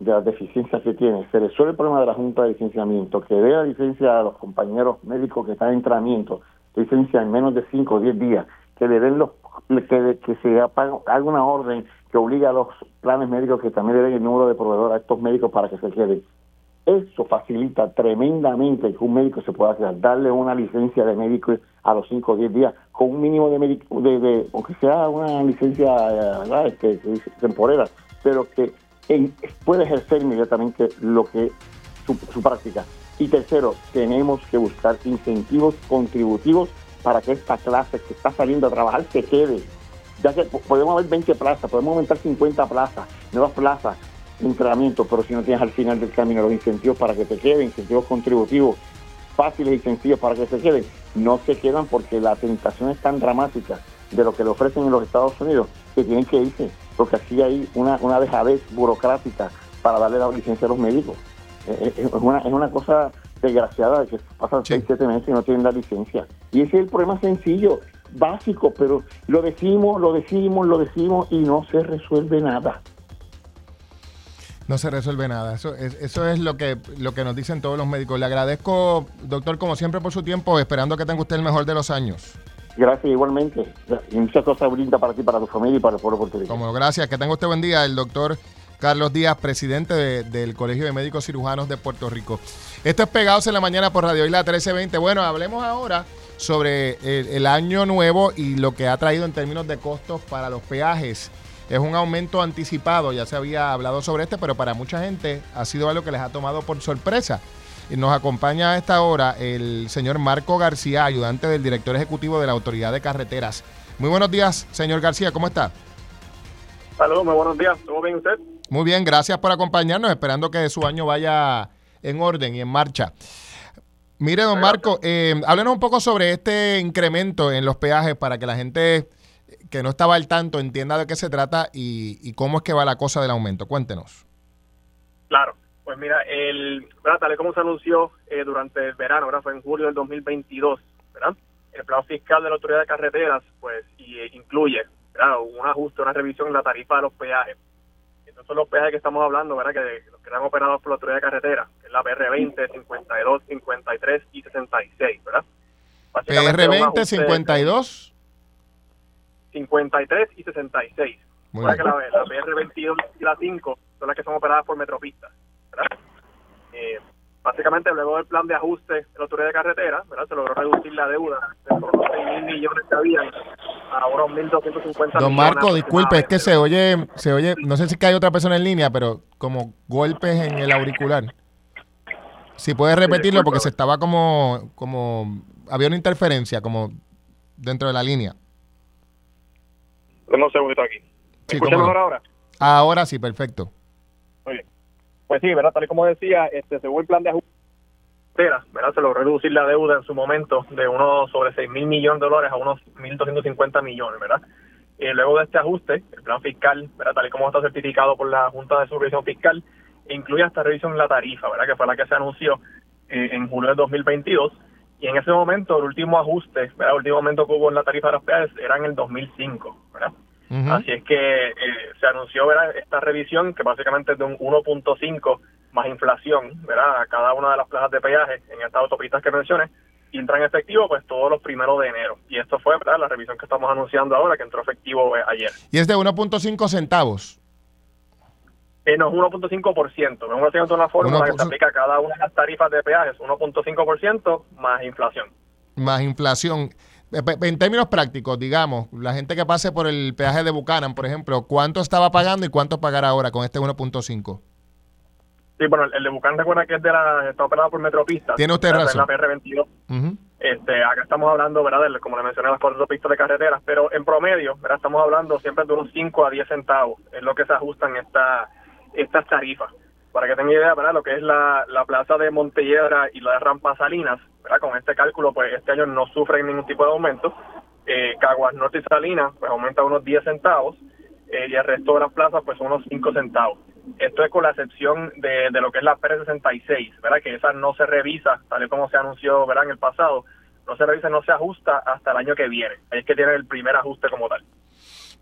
[0.00, 3.34] de las deficiencias que tiene, se resuelve el problema de la Junta de Licenciamiento, que
[3.34, 6.42] dé la licencia a los compañeros médicos que están en entrenamiento,
[6.76, 8.46] licencia en menos de 5 o 10 días,
[8.78, 9.30] que le den los
[9.68, 12.68] que, que se haga una orden que obligue a los
[13.00, 15.90] planes médicos que también den el número de proveedores a estos médicos para que se
[15.90, 16.22] queden.
[16.86, 21.92] Eso facilita tremendamente que un médico se pueda quedar, darle una licencia de médico a
[21.92, 25.94] los 5 o 10 días, con un mínimo de, médico, de, aunque sea una licencia
[26.64, 26.98] este,
[27.40, 27.84] temporera,
[28.22, 28.72] pero que
[29.66, 31.52] puede ejercer inmediatamente lo que
[32.06, 32.84] su, su práctica.
[33.18, 36.70] Y tercero, tenemos que buscar incentivos contributivos
[37.02, 39.62] para que esta clase que está saliendo a trabajar se quede.
[40.22, 43.96] Ya que podemos haber 20 plazas, podemos aumentar 50 plazas, nuevas plazas
[44.40, 47.66] entrenamiento, pero si no tienes al final del camino los incentivos para que te queden,
[47.66, 48.76] incentivos contributivos
[49.36, 50.84] fáciles y sencillos para que se queden,
[51.14, 53.80] no se quedan porque la tentación es tan dramática
[54.10, 57.40] de lo que le ofrecen en los Estados Unidos que tienen que irse, porque así
[57.40, 59.50] hay una, una dejadez burocrática
[59.82, 61.16] para darle la licencia a los médicos.
[61.68, 65.62] Es una, es una cosa desgraciada de que pasan 6, 7 meses y no tienen
[65.62, 66.26] la licencia.
[66.52, 67.80] Y ese es el problema sencillo,
[68.12, 72.80] básico, pero lo decimos, lo decimos, lo decimos y no se resuelve nada.
[74.68, 75.54] No se resuelve nada.
[75.54, 78.20] Eso es, eso es lo que lo que nos dicen todos los médicos.
[78.20, 81.72] Le agradezco, doctor, como siempre, por su tiempo, esperando que tenga usted el mejor de
[81.72, 82.34] los años.
[82.76, 83.74] Gracias, igualmente.
[84.12, 86.54] Y muchas cosas brinda para ti, para tu familia y para el pueblo puertorriqueño.
[86.54, 87.08] Como gracias.
[87.08, 87.84] Que tenga usted buen día.
[87.84, 88.38] El doctor
[88.78, 92.38] Carlos Díaz, presidente del Colegio de Médicos Cirujanos de Puerto Rico.
[92.84, 94.98] Esto es Pegados en la Mañana por Radio Isla 1320.
[94.98, 96.04] Bueno, hablemos ahora
[96.36, 100.62] sobre el, año nuevo y lo que ha traído en términos de costos para los
[100.62, 101.32] peajes.
[101.68, 105.64] Es un aumento anticipado, ya se había hablado sobre este, pero para mucha gente ha
[105.64, 107.40] sido algo que les ha tomado por sorpresa.
[107.90, 112.46] Y nos acompaña a esta hora el señor Marco García, ayudante del director ejecutivo de
[112.46, 113.64] la Autoridad de Carreteras.
[113.98, 115.72] Muy buenos días, señor García, ¿cómo está?
[116.96, 117.76] Saludos, muy buenos días.
[117.84, 118.38] ¿Todo bien usted?
[118.70, 121.70] Muy bien, gracias por acompañarnos, esperando que su año vaya
[122.02, 123.12] en orden y en marcha.
[124.18, 128.46] Mire, don Marco, eh, háblenos un poco sobre este incremento en los peajes para que
[128.46, 129.08] la gente
[129.70, 132.72] que no estaba al tanto entienda de qué se trata y, y cómo es que
[132.72, 133.66] va la cosa del aumento.
[133.66, 134.26] Cuéntenos.
[135.28, 135.54] Claro,
[135.84, 136.86] pues mira, el,
[137.18, 139.42] tal y como se anunció eh, durante el verano, ¿verdad?
[139.42, 140.80] fue en julio del 2022,
[141.14, 141.34] ¿verdad?
[141.72, 144.82] el plan fiscal de la Autoridad de Carreteras pues y, eh, incluye
[145.14, 145.36] ¿verdad?
[145.40, 147.56] un ajuste, una revisión en la tarifa de los peajes.
[148.38, 149.72] Estos son los peajes que estamos hablando, ¿verdad?
[149.72, 153.42] que los que eran operados por la Autoridad de Carreteras, que es la PR20, 52,
[153.48, 155.44] 53 y 66, ¿verdad?
[156.12, 158.14] Básicamente es un PR20, ajuste de 52.
[159.52, 161.18] 53 y 66.
[161.50, 161.76] Muy bien.
[161.76, 165.32] que la, la PR22 y la 5 son las que son operadas por Metropistas.
[165.72, 165.98] ¿verdad?
[166.74, 167.00] Eh,
[167.42, 170.26] básicamente, luego del plan de ajuste de la autoridad de carretera, ¿verdad?
[170.28, 173.30] se logró reducir la deuda de por los 6 mil millones que habían
[173.90, 177.88] a unos 1.250 Don millones Marco, disculpe, es que se oye, se oye, no sé
[177.88, 181.24] si que hay otra persona en línea, pero como golpes en el auricular.
[182.56, 186.90] Si puede repetirlo, porque se estaba como, como, había una interferencia como
[187.56, 188.34] dentro de la línea.
[190.28, 190.98] Dame un segundito aquí.
[190.98, 191.06] ¿Me
[191.46, 192.20] Sí, escuchan ahora?
[192.58, 193.70] Ahora sí, perfecto.
[195.28, 195.72] Pues sí, ¿verdad?
[195.72, 197.48] Tal y como decía, este, según el plan de ajuste,
[198.72, 198.94] ¿verdad?
[198.94, 202.26] Se logró reducir la deuda en su momento de unos sobre 6 mil millones de
[202.26, 204.40] dólares a unos 1.250 millones, ¿verdad?
[204.98, 207.12] Y luego de este ajuste, el plan fiscal, ¿verdad?
[207.14, 209.62] Tal y como está certificado por la Junta de Supervisión Fiscal,
[210.08, 211.66] incluye esta revisión en la tarifa, ¿verdad?
[211.66, 212.60] Que fue la que se anunció
[213.08, 214.52] eh, en julio del 2022.
[215.00, 216.90] Y en ese momento, el último ajuste, ¿verdad?
[216.90, 219.76] El último momento que hubo en la tarifa de los peajes era en el 2005,
[219.92, 220.12] ¿verdad?
[220.50, 221.54] Así es que eh,
[222.00, 222.74] se anunció ¿verdad?
[222.76, 225.40] esta revisión que básicamente es de un 1.5
[225.72, 227.02] más inflación, ¿verdad?
[227.02, 229.68] A cada una de las plazas de peaje en estas autopistas que mencioné
[230.10, 232.18] y entra en efectivo pues todos los primeros de enero.
[232.28, 232.98] Y esto fue ¿verdad?
[232.98, 235.50] la revisión que estamos anunciando ahora que entró efectivo eh, ayer.
[235.70, 237.40] Y es de 1.5 centavos.
[238.86, 241.46] Eh, no es 1.5%, no es 1% de una fórmula que se 1.5.
[241.46, 245.26] aplica a cada una de las tarifas de peajes, 1.5% más inflación.
[245.76, 246.70] más inflación.
[247.12, 251.06] Eh, En términos prácticos, digamos, la gente que pase por el peaje de Buchanan, por
[251.06, 254.40] ejemplo, ¿cuánto estaba pagando y cuánto pagará ahora con este 1.5?
[255.58, 258.36] Sí, bueno, el, de Bucán recuerda que es de la, está operado por Metropistas.
[258.36, 258.88] Tiene usted razón.
[258.88, 259.66] Es la PR22.
[259.88, 260.16] Ujú.
[260.38, 261.80] Este, acá estamos hablando, ¿verdad?
[261.82, 264.76] De, como le mencioné, las cuatro pistas de carreteras, pero en promedio, ¿verdad?
[264.76, 268.48] Estamos hablando siempre de unos 5 a 10 centavos, es lo que se ajustan esta,
[268.94, 269.72] estas tarifas.
[270.12, 270.94] Para que tengan idea, ¿verdad?
[270.94, 274.58] Lo que es la, la plaza de Montelledra y la Rampa Salinas, ¿verdad?
[274.60, 277.34] Con este cálculo, pues este año no sufren ningún tipo de aumento.
[277.86, 280.76] Eh, Caguas Norte y Salinas, pues aumenta unos 10 centavos,
[281.30, 283.58] eh, y el resto de las plazas, pues unos 5 centavos.
[283.98, 287.18] Esto es con la excepción de, de lo que es la PR66, ¿verdad?
[287.22, 289.64] Que esa no se revisa, tal y como se anunció, ¿verdad?
[289.64, 290.24] En el pasado,
[290.66, 292.74] no se revisa, no se ajusta hasta el año que viene.
[292.90, 294.44] Ahí es que tiene el primer ajuste como tal.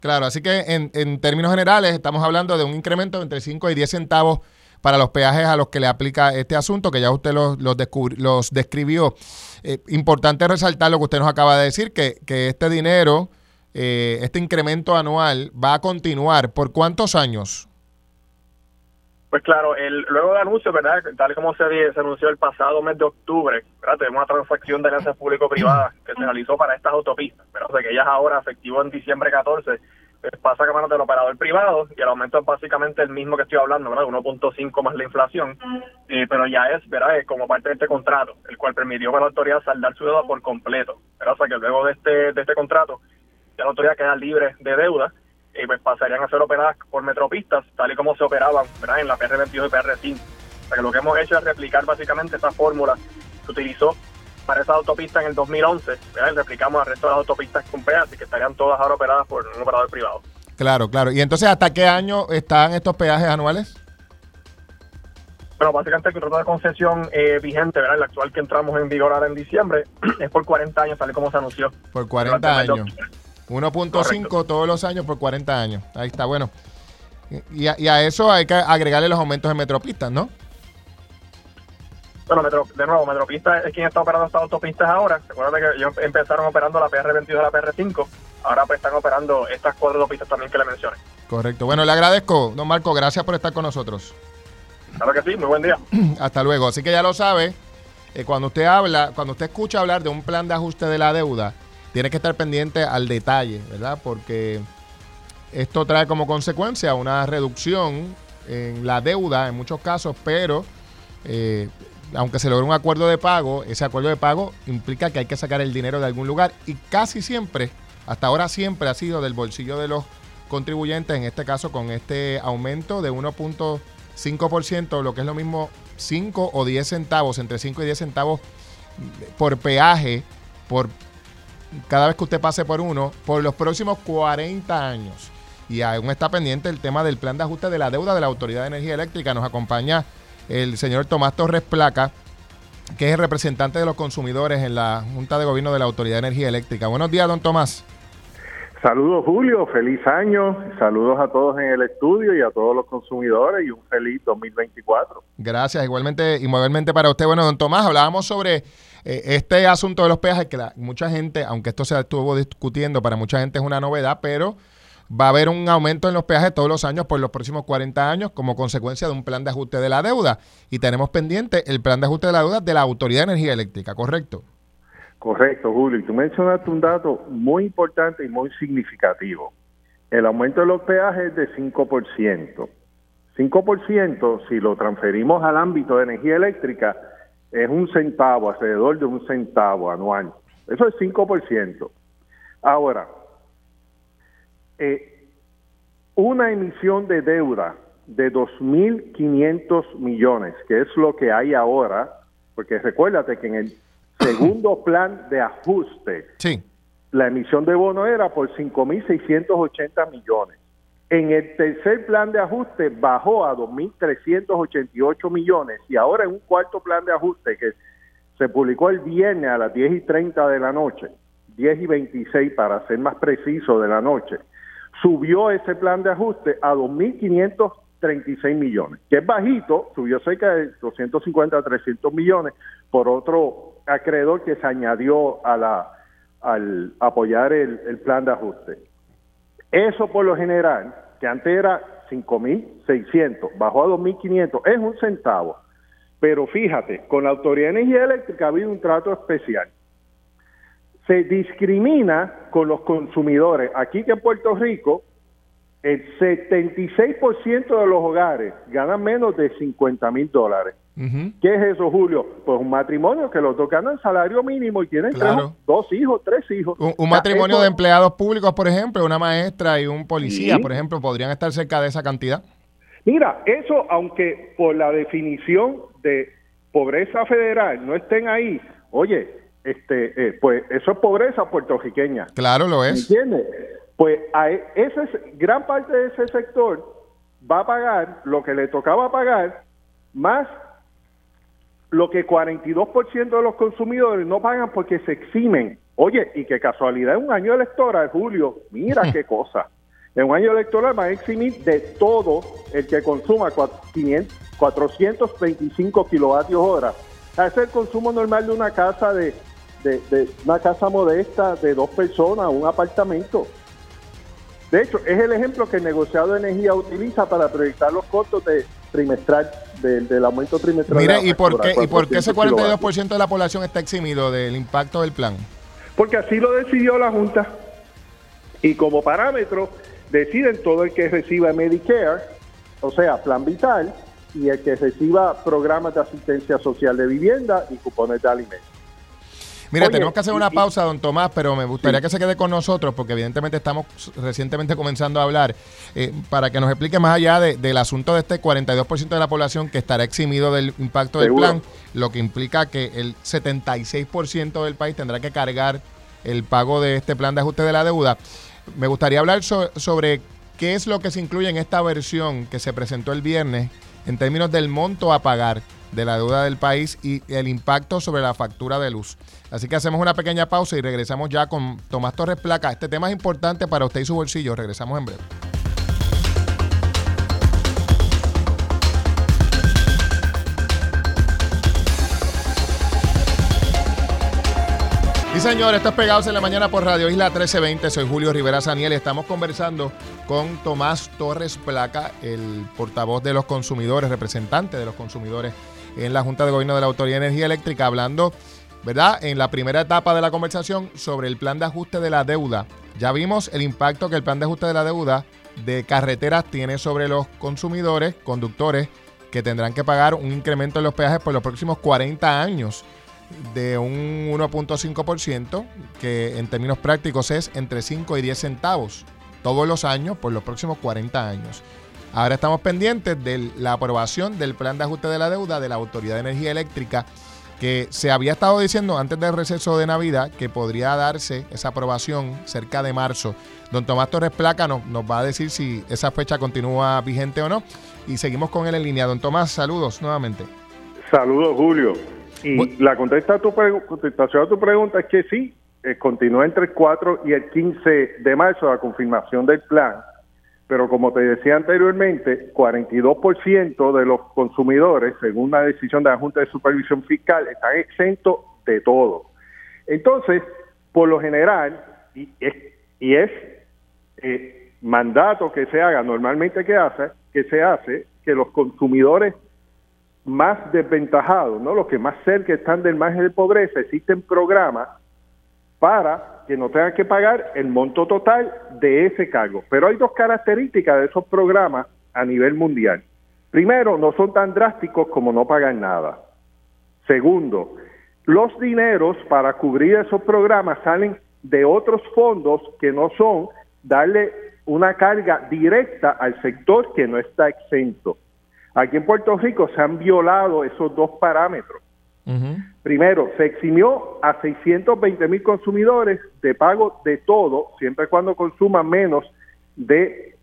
[0.00, 3.74] Claro, así que en, en términos generales estamos hablando de un incremento entre 5 y
[3.74, 4.40] 10 centavos
[4.86, 7.76] para los peajes a los que le aplica este asunto, que ya usted los, los,
[8.18, 9.14] los describió.
[9.64, 13.28] Eh, importante resaltar lo que usted nos acaba de decir, que, que este dinero,
[13.74, 16.52] eh, este incremento anual va a continuar.
[16.52, 17.68] ¿Por cuántos años?
[19.28, 21.02] Pues claro, el, luego del anuncio, ¿verdad?
[21.16, 21.64] Tal como se,
[21.96, 23.64] anunció el pasado mes de octubre.
[23.98, 27.70] Tenemos una transacción de alianzas público-privadas que se realizó para estas autopistas, ¿verdad?
[27.72, 29.80] O que ellas ahora, efectivo en diciembre 14, pues
[30.42, 33.58] pasa a manos del operador privado y el aumento es básicamente el mismo que estoy
[33.58, 34.06] hablando, ¿verdad?
[34.06, 35.58] 1.5 más la inflación,
[36.08, 37.18] eh, pero ya es, ¿verdad?
[37.18, 40.22] Es como parte de este contrato, el cual permitió a la autoridad saldar su deuda
[40.22, 41.34] por completo, ¿verdad?
[41.34, 43.00] O sea que luego de este, de este contrato,
[43.56, 45.12] ya la autoridad queda libre de deuda
[45.54, 49.00] y pues pasarían a ser operadas por metropistas, tal y como se operaban ¿verdad?
[49.00, 50.14] en la PR22 y PR5.
[50.14, 52.94] O sea que lo que hemos hecho es replicar básicamente esa fórmula
[53.44, 53.96] que utilizó
[54.46, 56.32] para esa autopista en el 2011, ¿verdad?
[56.32, 59.46] y replicamos al resto de las autopistas con peajes que estarían todas ahora operadas por
[59.46, 60.22] un operador privado.
[60.56, 61.10] Claro, claro.
[61.12, 63.76] ¿Y entonces hasta qué año están estos peajes anuales?
[65.58, 67.96] Bueno, básicamente el contrato de concesión eh, vigente, ¿verdad?
[67.96, 69.84] el actual que entramos en vigor ahora en diciembre,
[70.20, 71.70] es por 40 años, tal y como se anunció.
[71.92, 72.96] Por 40 Durante el mes años.
[72.96, 73.26] de octubre.
[73.48, 75.82] 1.5 todos los años por 40 años.
[75.94, 76.50] Ahí está, bueno.
[77.52, 80.28] Y a, y a eso hay que agregarle los aumentos en metropistas, ¿no?
[82.26, 85.20] Bueno, Metro- de nuevo, Metropista es quien está operando estas autopistas ahora.
[85.28, 88.06] Recuerda que ellos empezaron operando la PR22 y la PR5.
[88.42, 90.96] Ahora pues están operando estas cuatro autopistas también que le mencioné.
[91.28, 91.66] Correcto.
[91.66, 92.92] Bueno, le agradezco, don Marco.
[92.94, 94.12] Gracias por estar con nosotros.
[94.96, 95.78] Claro que sí, muy buen día.
[96.20, 96.66] Hasta luego.
[96.68, 97.54] Así que ya lo sabe,
[98.14, 101.12] eh, cuando usted habla, cuando usted escucha hablar de un plan de ajuste de la
[101.12, 101.52] deuda,
[101.92, 103.98] tiene que estar pendiente al detalle, ¿verdad?
[104.02, 104.60] Porque
[105.52, 108.14] esto trae como consecuencia una reducción
[108.48, 110.64] en la deuda en muchos casos, pero
[111.24, 111.68] eh,
[112.16, 115.36] aunque se logre un acuerdo de pago, ese acuerdo de pago implica que hay que
[115.36, 117.70] sacar el dinero de algún lugar y casi siempre,
[118.06, 120.04] hasta ahora siempre ha sido del bolsillo de los
[120.48, 126.50] contribuyentes, en este caso con este aumento de 1.5%, lo que es lo mismo 5
[126.52, 128.40] o 10 centavos, entre 5 y 10 centavos
[129.36, 130.22] por peaje,
[130.68, 130.88] por
[131.88, 135.30] cada vez que usted pase por uno, por los próximos 40 años.
[135.68, 138.28] Y aún está pendiente el tema del plan de ajuste de la deuda de la
[138.28, 139.34] Autoridad de Energía Eléctrica.
[139.34, 140.04] Nos acompaña
[140.48, 142.10] el señor Tomás Torres Placa,
[142.98, 146.16] que es el representante de los consumidores en la Junta de Gobierno de la Autoridad
[146.16, 146.86] de Energía Eléctrica.
[146.86, 147.84] Buenos días, don Tomás.
[148.82, 153.66] Saludos Julio, feliz año, saludos a todos en el estudio y a todos los consumidores
[153.66, 155.24] y un feliz 2024.
[155.38, 157.26] Gracias, igualmente, igualmente para usted.
[157.26, 158.56] Bueno, don Tomás, hablábamos sobre
[159.04, 163.16] eh, este asunto de los peajes, que mucha gente, aunque esto se estuvo discutiendo, para
[163.16, 164.56] mucha gente es una novedad, pero
[165.10, 168.10] va a haber un aumento en los peajes todos los años por los próximos 40
[168.10, 170.38] años como consecuencia de un plan de ajuste de la deuda.
[170.70, 173.52] Y tenemos pendiente el plan de ajuste de la deuda de la Autoridad de Energía
[173.52, 174.42] Eléctrica, ¿correcto?
[175.18, 175.98] Correcto, Julio.
[175.98, 179.52] Y tú mencionaste un dato muy importante y muy significativo.
[180.10, 182.68] El aumento de los peajes es de 5%.
[183.36, 186.96] 5%, si lo transferimos al ámbito de energía eléctrica,
[187.52, 190.32] es un centavo, alrededor de un centavo anual.
[190.68, 191.90] Eso es 5%.
[192.62, 193.06] Ahora,
[194.78, 195.28] eh,
[196.14, 202.20] una emisión de deuda de 2.500 millones, que es lo que hay ahora,
[202.54, 203.72] porque recuérdate que en el
[204.20, 206.62] segundo plan de ajuste, sí.
[207.12, 210.58] la emisión de bono era por 5.680 millones.
[211.08, 216.80] En el tercer plan de ajuste bajó a 2.388 millones y ahora en un cuarto
[216.80, 217.72] plan de ajuste que
[218.38, 221.08] se publicó el viernes a las 10 y 30 de la noche,
[221.56, 224.36] 10 y 26 para ser más preciso de la noche,
[225.02, 231.56] subió ese plan de ajuste a 2.536 millones, que es bajito, subió cerca de 250
[231.56, 232.54] a 300 millones
[232.90, 235.92] por otro acreedor que se añadió a la,
[236.40, 238.78] al apoyar el, plan de ajuste.
[239.72, 241.80] Eso por lo general, que antes era
[242.10, 245.56] 5.600, bajó a 2.500, es un centavo.
[246.20, 249.68] Pero fíjate, con la Autoridad de Energía Eléctrica ha habido un trato especial
[251.06, 253.70] se discrimina con los consumidores.
[253.74, 255.02] Aquí que en Puerto Rico,
[255.82, 260.74] el 76% de los hogares ganan menos de 50 mil dólares.
[261.42, 262.26] ¿Qué es eso, Julio?
[262.46, 265.12] Pues un matrimonio que los dos ganan salario mínimo y tienen
[265.66, 266.78] dos hijos, tres hijos.
[266.96, 271.30] Un, matrimonio de empleados públicos, por ejemplo, una maestra y un policía, por ejemplo, podrían
[271.30, 272.42] estar cerca de esa cantidad.
[273.04, 276.30] Mira, eso, aunque por la definición de
[276.72, 278.58] pobreza federal no estén ahí,
[278.90, 282.28] oye, este, eh, pues eso es pobreza puertorriqueña.
[282.34, 283.10] Claro, lo es.
[283.10, 283.44] ¿Entiendes?
[283.96, 286.94] Pues a e, ese, gran parte de ese sector
[287.50, 289.62] va a pagar lo que le tocaba pagar,
[290.14, 290.48] más
[291.90, 295.78] lo que 42% de los consumidores no pagan porque se eximen.
[295.96, 299.66] Oye, y qué casualidad, en un año electoral, Julio, mira qué cosa.
[300.14, 302.40] En un año electoral van a eximir de todo
[302.72, 306.92] el que consuma 425 kilovatios hora.
[307.32, 309.34] Ese es el consumo normal de una casa de
[309.82, 313.46] de, una casa modesta de dos personas, un apartamento.
[314.70, 318.44] De hecho, es el ejemplo que el negociado de energía utiliza para proyectar los costos
[318.44, 319.50] de trimestral
[319.80, 320.98] del, aumento trimestral.
[320.98, 324.56] Mira, ¿y por qué, ¿y por qué ese 42% de la población está eximido del
[324.56, 325.36] impacto del plan?
[325.94, 327.48] Porque así lo decidió la Junta.
[328.62, 329.68] Y como parámetro,
[330.10, 332.22] deciden todo el que reciba Medicare,
[332.80, 333.94] o sea, plan vital,
[334.34, 338.75] y el que reciba programas de asistencia social de vivienda y cupones de alimentos.
[339.70, 342.50] Mira, tenemos que hacer una pausa, don Tomás, pero me gustaría que se quede con
[342.50, 343.86] nosotros porque evidentemente estamos
[344.16, 345.54] recientemente comenzando a hablar
[345.94, 349.68] eh, para que nos explique más allá del asunto de este 42% de la población
[349.68, 351.62] que estará eximido del impacto del plan,
[351.94, 355.80] lo que implica que el 76% del país tendrá que cargar
[356.24, 358.18] el pago de este plan de ajuste de la deuda.
[358.76, 360.20] Me gustaría hablar sobre
[360.58, 363.70] qué es lo que se incluye en esta versión que se presentó el viernes
[364.06, 365.62] en términos del monto a pagar
[365.92, 369.16] de la deuda del país y el impacto sobre la factura de luz.
[369.50, 372.70] Así que hacemos una pequeña pausa y regresamos ya con Tomás Torres Placa.
[372.70, 374.54] Este tema es importante para usted y su bolsillo.
[374.56, 375.22] Regresamos en breve.
[385.36, 387.90] Y señores, estos Pegados en la Mañana por Radio Isla 1320.
[387.90, 389.92] Soy Julio Rivera Saniel y estamos conversando
[390.26, 395.52] con Tomás Torres Placa, el portavoz de los consumidores, representante de los consumidores
[395.96, 398.32] en la Junta de Gobierno de la Autoridad de Energía Eléctrica, hablando,
[398.84, 402.24] ¿verdad?, en la primera etapa de la conversación sobre el plan de ajuste de la
[402.24, 402.66] deuda.
[402.98, 405.24] Ya vimos el impacto que el plan de ajuste de la deuda
[405.64, 408.88] de carreteras tiene sobre los consumidores, conductores,
[409.30, 412.84] que tendrán que pagar un incremento en los peajes por los próximos 40 años
[413.54, 415.66] de un 1.5%,
[416.00, 419.04] que en términos prácticos es entre 5 y 10 centavos
[419.42, 421.62] todos los años por los próximos 40 años.
[422.16, 425.74] Ahora estamos pendientes de la aprobación del plan de ajuste de la deuda de la
[425.74, 427.04] Autoridad de Energía Eléctrica
[427.60, 432.32] que se había estado diciendo antes del receso de Navidad que podría darse esa aprobación
[432.46, 433.34] cerca de marzo.
[433.70, 437.50] Don Tomás Torres Placa nos, nos va a decir si esa fecha continúa vigente o
[437.50, 437.62] no.
[438.06, 439.04] Y seguimos con él en línea.
[439.04, 440.44] Don Tomás, saludos nuevamente.
[441.10, 441.92] Saludos, Julio.
[442.42, 446.64] Y la contesta a tu contestación a tu pregunta es que sí, eh, continúa entre
[446.64, 447.90] el 4 y el 15
[448.20, 449.96] de marzo la confirmación del plan,
[450.68, 456.40] pero como te decía anteriormente, 42% de los consumidores, según la decisión de la Junta
[456.40, 459.26] de Supervisión Fiscal, están exentos de todo.
[459.86, 460.42] Entonces,
[460.92, 462.54] por lo general, y es,
[462.98, 463.30] y es
[464.18, 469.34] eh, mandato que se haga, normalmente que hace, que se hace, que los consumidores
[470.24, 471.74] más desventajados, ¿no?
[471.74, 474.88] Los que más cerca están del margen de pobreza, existen programas
[475.78, 479.64] para que no tengan que pagar el monto total de ese cargo.
[479.68, 483.02] Pero hay dos características de esos programas a nivel mundial.
[483.50, 486.18] Primero, no son tan drásticos como no pagar nada.
[487.06, 487.76] Segundo,
[488.24, 493.48] los dineros para cubrir esos programas salen de otros fondos que no son
[493.82, 494.32] darle
[494.64, 498.18] una carga directa al sector que no está exento.
[498.74, 501.82] Aquí en Puerto Rico se han violado esos dos parámetros.
[502.82, 508.88] Primero, se eximió a 620 mil consumidores de pago de todo, siempre y cuando consuman
[508.88, 509.24] menos
[509.76, 510.34] de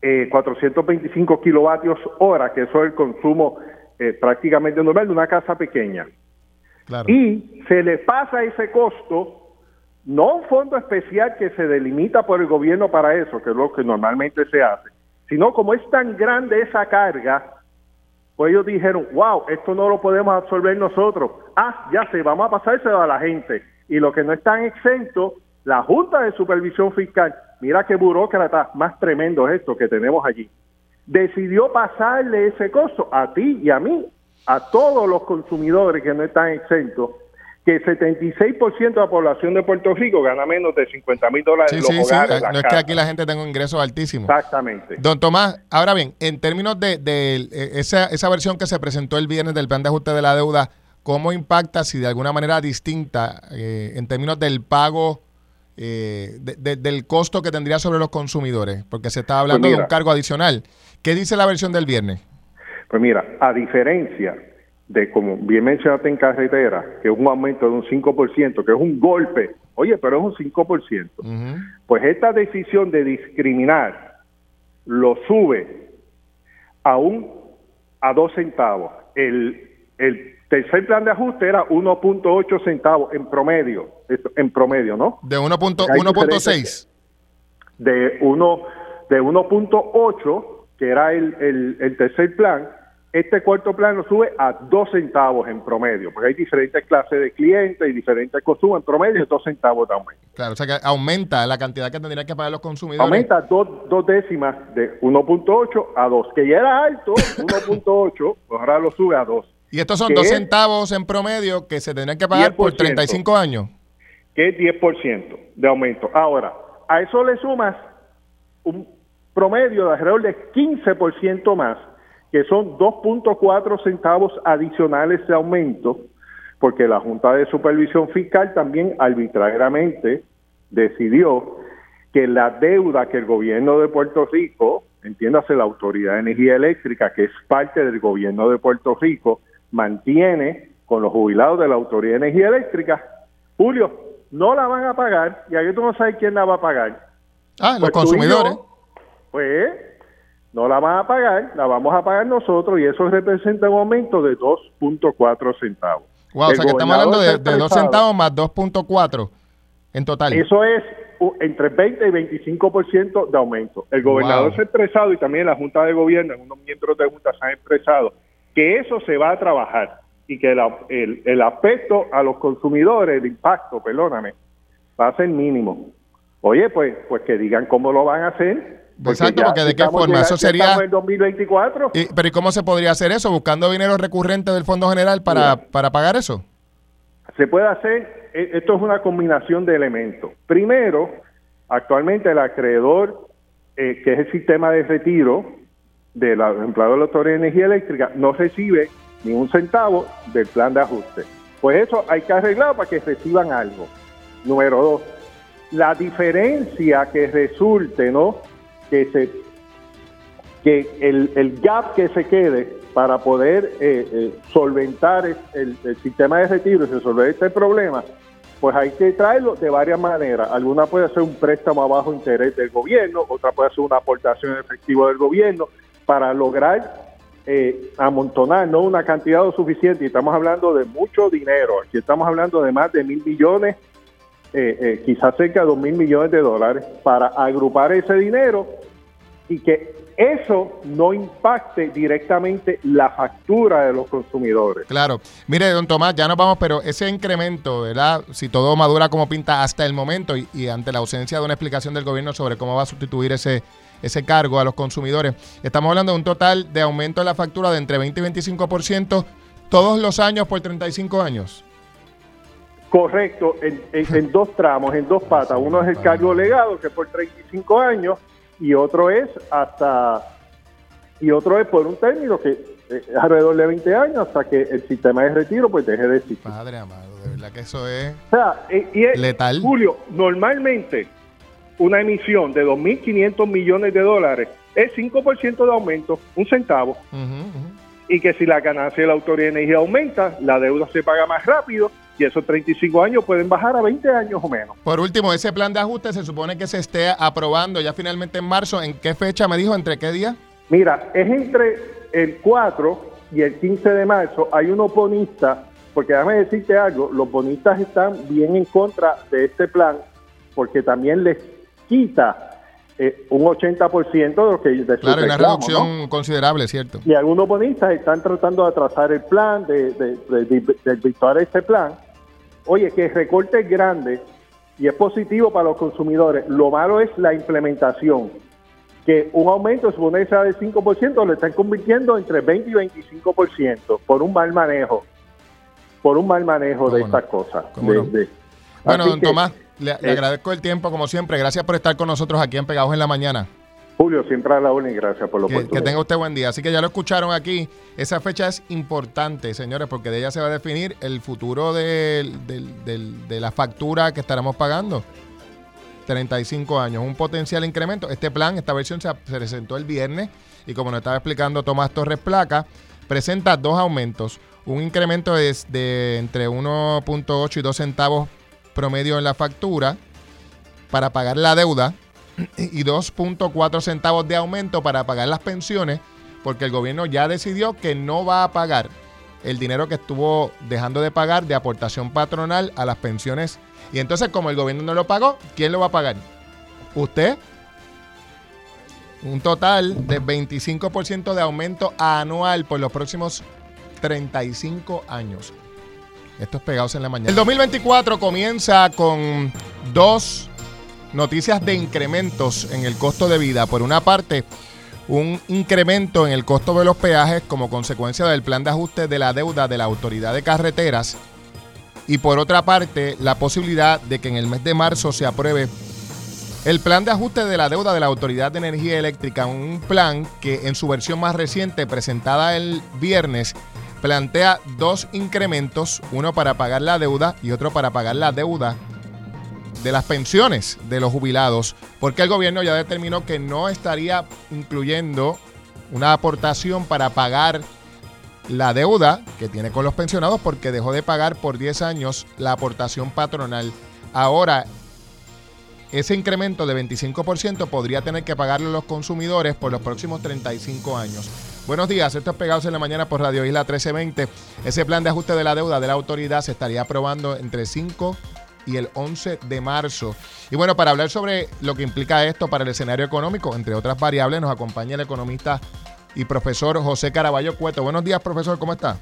[0.00, 3.58] eh, 425 kilovatios hora, que eso es el consumo
[3.98, 6.06] eh, prácticamente normal de una casa pequeña.
[7.06, 9.56] Y se le pasa ese costo,
[10.04, 13.72] no un fondo especial que se delimita por el gobierno para eso, que es lo
[13.72, 14.90] que normalmente se hace,
[15.28, 17.53] sino como es tan grande esa carga,
[18.36, 21.30] pues ellos dijeron, wow, esto no lo podemos absorber nosotros.
[21.56, 23.62] Ah, ya sé, vamos a pasárselo a la gente.
[23.88, 28.98] Y lo que no están exentos, la Junta de Supervisión Fiscal, mira qué burócrata más
[28.98, 30.50] tremendo es esto que tenemos allí,
[31.06, 34.06] decidió pasarle ese costo a ti y a mí,
[34.46, 37.10] a todos los consumidores que no están exentos,
[37.64, 41.70] que el 76% de la población de Puerto Rico gana menos de 50 mil dólares
[41.70, 42.14] Sí, en los sí, sí.
[42.14, 42.42] hogares.
[42.52, 44.28] No es que aquí la gente tenga ingresos altísimos.
[44.28, 44.96] Exactamente.
[44.98, 49.16] Don Tomás, ahora bien, en términos de, de, eh, esa, esa versión que se presentó
[49.16, 50.70] el viernes del plan de ajuste de la deuda,
[51.02, 55.22] ¿cómo impacta, si de alguna manera distinta, eh, en términos del pago,
[55.76, 58.84] eh, de- de- del costo que tendría sobre los consumidores?
[58.90, 59.84] Porque se está hablando de mira.
[59.84, 60.64] un cargo adicional.
[61.02, 62.20] ¿Qué dice la versión del viernes?
[62.88, 64.36] Pues mira, a diferencia
[64.94, 68.78] de, como bien mencionaste en carretera, que es un aumento de un 5%, que es
[68.78, 71.10] un golpe, oye, pero es un 5%,
[71.86, 74.18] pues esta decisión de discriminar
[74.86, 75.90] lo sube
[76.84, 77.44] a un
[78.00, 78.92] a dos centavos.
[79.14, 79.68] El,
[79.98, 83.88] el tercer plan de ajuste era 1.8 centavos en promedio,
[84.36, 85.18] en promedio, ¿no?
[85.22, 85.86] De 1.6.
[85.90, 86.88] Hay diferencias
[87.78, 88.62] de uno
[89.10, 90.44] de 1.8
[90.78, 92.68] que era el, el, el tercer plan
[93.14, 97.30] este cuarto plan lo sube a 2 centavos en promedio porque hay diferentes clases de
[97.32, 101.56] clientes y diferentes consumos en promedio 2 centavos aumento Claro, o sea que aumenta la
[101.56, 103.00] cantidad que tendrían que pagar los consumidores.
[103.00, 108.78] aumenta dos, dos décimas de 1.8 a 2 que ya era alto 1.8 pues ahora
[108.78, 111.94] lo sube a 2 Y estos son que 2 es- centavos en promedio que se
[111.94, 112.76] tendrían que pagar por 10%.
[112.76, 113.68] 35 años.
[114.34, 116.10] que es 10% de aumento.
[116.12, 116.52] Ahora,
[116.88, 117.76] a eso le sumas
[118.64, 118.88] un
[119.32, 121.78] promedio de alrededor de 15% más,
[122.34, 125.98] que son 2.4 centavos adicionales de aumento,
[126.58, 130.24] porque la Junta de Supervisión Fiscal también arbitrariamente
[130.68, 131.58] decidió
[132.12, 137.12] que la deuda que el gobierno de Puerto Rico, entiéndase la Autoridad de Energía Eléctrica,
[137.14, 142.18] que es parte del gobierno de Puerto Rico, mantiene con los jubilados de la Autoridad
[142.18, 143.00] de Energía Eléctrica,
[143.56, 143.92] Julio,
[144.32, 147.10] no la van a pagar, y aquí tú no sabes quién la va a pagar.
[147.60, 148.54] Ah, los Pues consumidores.
[148.54, 148.66] yo,
[149.30, 149.93] pues
[150.54, 154.22] no la van a pagar, la vamos a pagar nosotros, y eso representa un aumento
[154.22, 156.04] de 2.4 centavos.
[156.32, 157.80] Wow, o sea que estamos hablando de, de 2 está expresado.
[157.82, 159.30] centavos más 2.4
[159.92, 160.32] en total.
[160.32, 160.82] Eso es
[161.40, 163.86] entre 20 y 25% de aumento.
[163.90, 164.54] El gobernador Wow.
[164.56, 167.52] se ha expresado y también la Junta de Gobierno, unos miembros de Junta se han
[167.52, 168.12] expresado
[168.54, 173.20] que eso se va a trabajar y que la- el, el aspecto a los consumidores,
[173.20, 174.34] el impacto, perdóname,
[175.00, 175.88] va a ser mínimo.
[176.40, 178.83] Oye, pues, pues que digan cómo lo van a hacer.
[179.06, 181.90] Exacto, ya porque de qué forma, llegando- eso sería- en 2024.
[181.94, 183.30] Y- pero ¿y cómo se podría hacer eso?
[183.30, 186.44] ¿Buscando dinero recurrente del Fondo General para, para pagar eso?
[187.36, 190.30] Se puede hacer, e- esto es una combinación de elementos.
[190.46, 191.10] Primero,
[191.68, 193.28] actualmente el acreedor,
[193.76, 195.44] eh, que es el sistema de retiro
[196.14, 198.88] de los empleados de la Autoridad de Energía Eléctrica, no recibe
[199.24, 201.22] ni un centavo del plan de ajuste.
[201.60, 203.88] Pues eso hay que arreglar para que reciban algo.
[204.44, 205.02] Número dos,
[205.72, 208.36] la diferencia que resulte, ¿no?
[208.94, 209.30] Que se
[210.62, 216.38] que el, el gap que se quede para poder eh, eh, solventar el, el sistema
[216.38, 218.04] de retiro y resolver este problema,
[218.60, 220.48] pues hay que traerlo de varias maneras.
[220.52, 224.52] Alguna puede ser un préstamo a bajo interés del gobierno, otra puede ser una aportación
[224.52, 225.68] en efectivo del gobierno
[226.06, 227.16] para lograr
[227.46, 230.04] eh, amontonar no una cantidad suficiente.
[230.04, 231.74] Y estamos hablando de mucho dinero.
[231.84, 233.76] Aquí estamos hablando de más de mil millones,
[234.54, 238.66] eh, eh, quizás cerca de dos mil millones de dólares, para agrupar ese dinero
[239.48, 244.86] y que eso no impacte directamente la factura de los consumidores.
[244.86, 245.20] Claro.
[245.48, 248.22] Mire, don Tomás, ya nos vamos, pero ese incremento, ¿verdad?
[248.30, 251.54] Si todo madura como pinta hasta el momento y, y ante la ausencia de una
[251.54, 253.64] explicación del gobierno sobre cómo va a sustituir ese,
[254.02, 255.34] ese cargo a los consumidores,
[255.64, 259.24] estamos hablando de un total de aumento de la factura de entre 20 y 25%
[259.68, 261.64] todos los años por 35 años.
[262.94, 265.58] Correcto, en, en- en dos tramos, en dos patas.
[265.60, 268.20] Uno es el cargo legado, que es por 35 años,
[268.60, 270.22] y otro es hasta
[271.20, 272.56] y otro es por un término que eh,
[273.08, 276.52] es alrededor de 20 años hasta que el sistema de retiro pues deje de existir.
[276.52, 279.60] Padre amado, de verdad que eso es O sea, eh, y es- letal.
[279.60, 281.08] Julio, normalmente
[281.78, 286.96] una emisión de 2.500 millones de dólares es 5% de aumento, un centavo.
[288.08, 291.26] Y que si la ganancia de la Autoridad de Energía aumenta, la deuda se paga
[291.26, 294.76] más rápido y esos 35 años pueden bajar a 20 años o menos.
[294.84, 298.44] Por último, ese plan de ajuste se supone que se esté aprobando ya finalmente en
[298.44, 298.82] marzo.
[298.82, 299.74] ¿En qué fecha me dijo?
[299.74, 300.36] ¿Entre qué día?
[300.68, 301.76] Mira, es entre
[302.12, 304.48] el 4 y el 15 de marzo.
[304.52, 309.68] Hay un oponista, porque déjame decirte algo, los bonistas están bien en contra de este
[309.68, 309.96] plan
[310.54, 311.38] porque también les
[311.88, 312.53] quita
[312.98, 316.08] eh, un 80% de lo que de Claro, una reducción ¿no?
[316.08, 317.00] considerable, ¿cierto?
[317.04, 321.94] Y algunos bonistas están tratando de atrasar el plan, de, de, de, de- este plan.
[322.66, 324.20] Oye, que el recorte es grande
[324.78, 326.48] y es positivo para los consumidores.
[326.48, 328.30] Lo malo es la implementación.
[329.04, 334.22] Que un aumento, supone sea del 5%, lo están convirtiendo entre 20 y 25% por
[334.22, 335.04] un mal manejo.
[336.00, 337.64] Por un mal manejo de estas cosas.
[337.76, 341.38] Bueno, don que, Tomás, le, le eh, agradezco el tiempo como siempre.
[341.38, 343.46] Gracias por estar con nosotros aquí en Pegados en la Mañana.
[343.96, 346.48] Julio, siempre a la orden y gracias por la Que, que tenga usted buen día.
[346.48, 347.68] Así que ya lo escucharon aquí.
[347.96, 352.44] Esa fecha es importante, señores, porque de ella se va a definir el futuro del-
[352.46, 355.04] del- del- de la factura que estaremos pagando.
[356.06, 358.10] 35 años, un potencial incremento.
[358.10, 360.28] Este plan, esta versión se, se presentó el viernes
[360.66, 362.66] y como nos estaba explicando Tomás Torres Placa,
[363.08, 364.38] presenta dos aumentos.
[364.66, 368.28] Un incremento es de entre 1.8 y 2 centavos
[368.74, 369.96] promedio en la factura
[370.90, 371.94] para pagar la deuda
[372.56, 376.00] y 2.4 centavos de aumento para pagar las pensiones,
[376.42, 378.88] porque el gobierno ya decidió que no va a pagar
[379.44, 383.58] el dinero que estuvo dejando de pagar de aportación patronal a las pensiones.
[383.92, 386.16] Y entonces, como el gobierno no lo pagó, ¿quién lo va a pagar?
[386.94, 387.36] ¿Usted?
[389.22, 393.42] Un total de 25% de aumento anual por los próximos
[394.00, 395.52] 35 años.
[396.38, 397.30] Estos pegados en la mañana.
[397.30, 399.52] El 2024 comienza con
[399.92, 400.48] dos
[401.12, 403.66] noticias de incrementos en el costo de vida.
[403.66, 404.44] Por una parte,
[405.08, 409.18] un incremento en el costo de los peajes como consecuencia del plan de ajuste de
[409.18, 411.16] la deuda de la Autoridad de Carreteras.
[412.06, 415.68] Y por otra parte, la posibilidad de que en el mes de marzo se apruebe
[416.64, 420.26] el plan de ajuste de la deuda de la Autoridad de Energía Eléctrica, un plan
[420.40, 423.54] que en su versión más reciente, presentada el viernes,
[424.04, 428.76] plantea dos incrementos, uno para pagar la deuda y otro para pagar la deuda
[429.82, 435.38] de las pensiones de los jubilados, porque el gobierno ya determinó que no estaría incluyendo
[435.90, 437.62] una aportación para pagar
[438.50, 442.52] la deuda que tiene con los pensionados porque dejó de pagar por 10 años la
[442.52, 443.72] aportación patronal.
[444.12, 444.66] Ahora,
[445.92, 451.53] ese incremento de 25% podría tener que pagarlo los consumidores por los próximos 35 años.
[451.66, 454.28] Buenos días, esto es Pegados en la Mañana por Radio Isla 1320.
[454.66, 458.14] Ese plan de ajuste de la deuda de la autoridad se estaría aprobando entre 5
[458.66, 460.14] y el 11 de marzo.
[460.50, 463.98] Y bueno, para hablar sobre lo que implica esto para el escenario económico, entre otras
[463.98, 465.58] variables, nos acompaña el economista
[466.14, 467.82] y profesor José Caraballo Cueto.
[467.82, 468.98] Buenos días, profesor, ¿cómo está?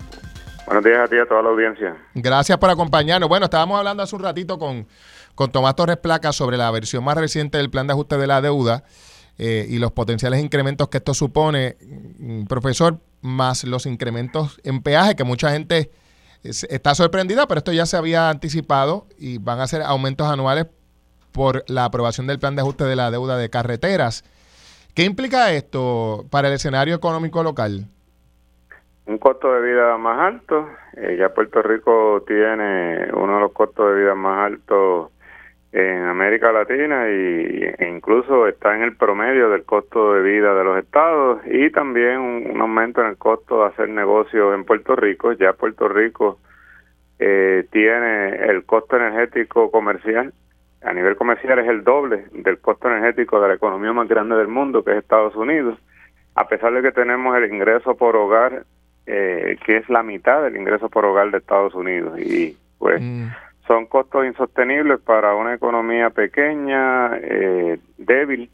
[0.65, 1.97] Buenos días a ti y a toda la audiencia.
[2.15, 3.29] Gracias por acompañarnos.
[3.29, 4.87] Bueno, estábamos hablando hace un ratito con,
[5.35, 8.41] con Tomás Torres Placa sobre la versión más reciente del plan de ajuste de la
[8.41, 8.85] deuda
[9.45, 11.77] eh, y los potenciales incrementos que esto supone,
[12.21, 15.91] mm, profesor, más los incrementos en peaje, que mucha gente
[16.45, 20.67] es- está sorprendida, pero esto ya se había anticipado y van a ser aumentos anuales
[21.33, 24.25] por la aprobación del plan de ajuste de la deuda de carreteras.
[24.95, 27.87] ¿Qué implica esto para el escenario económico local?
[29.07, 30.69] Un costo de vida más alto.
[30.97, 35.11] eh, ya Puerto Rico tiene uno de los costos de vida más altos
[35.73, 40.65] en América Latina y, e incluso está en el promedio del costo de vida de
[40.65, 45.33] los estados y también un, aumento en el costo de hacer negocios en Puerto Rico.
[45.33, 46.39] Ya Puerto Rico
[47.19, 50.33] eh, tiene el costo energético comercial
[50.85, 54.49] a nivel comercial es el doble del costo energético de la economía más grande del
[54.49, 55.79] mundo, que es Estados Unidos,
[56.35, 58.65] a pesar de que tenemos el ingreso por hogar,
[59.07, 62.19] eh, que es la mitad del ingreso por hogar de Estados Unidos.
[62.21, 63.29] Y pues Mm.
[63.73, 68.51] Son costos insostenibles para una economía pequeña, eh, débil.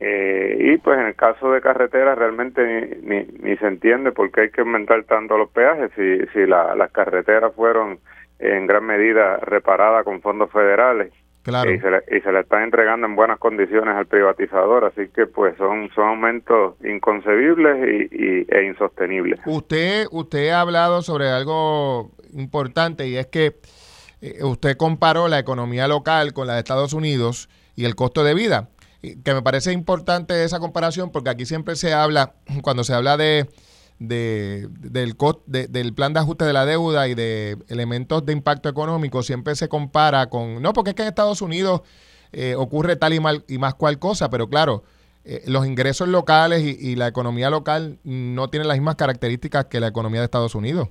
[0.00, 4.30] eh, y pues en el caso de carreteras realmente ni, ni, ni se entiende por
[4.30, 7.98] qué hay que aumentar tanto los peajes si, si la- las carreteras fueron
[8.38, 11.70] en gran medida reparadas con fondos federales Claro.
[11.70, 15.26] y, se le, y se le están entregando en buenas condiciones al privatizador, así que
[15.26, 17.76] pues son, son aumentos inconcebibles
[18.10, 19.40] y, y- e insostenibles.
[19.46, 23.52] Usted, usted ha hablado sobre algo importante y es que
[24.26, 28.34] eh, usted comparó la economía local con la de Estados Unidos y el costo de
[28.34, 28.68] vida.
[29.22, 33.50] Que me parece importante esa comparación porque aquí siempre se habla, cuando se habla de,
[33.98, 35.14] de- del,
[35.46, 39.68] del plan de ajuste de la deuda y de elementos de impacto económico, siempre se
[39.68, 41.82] compara con, no porque es que en Estados Unidos
[42.32, 44.84] eh, ocurre tal y, mal, y más cual cosa, pero claro,
[45.26, 49.80] eh, los ingresos locales y, y la economía local no tienen las mismas características que
[49.80, 50.88] la economía de Estados Unidos.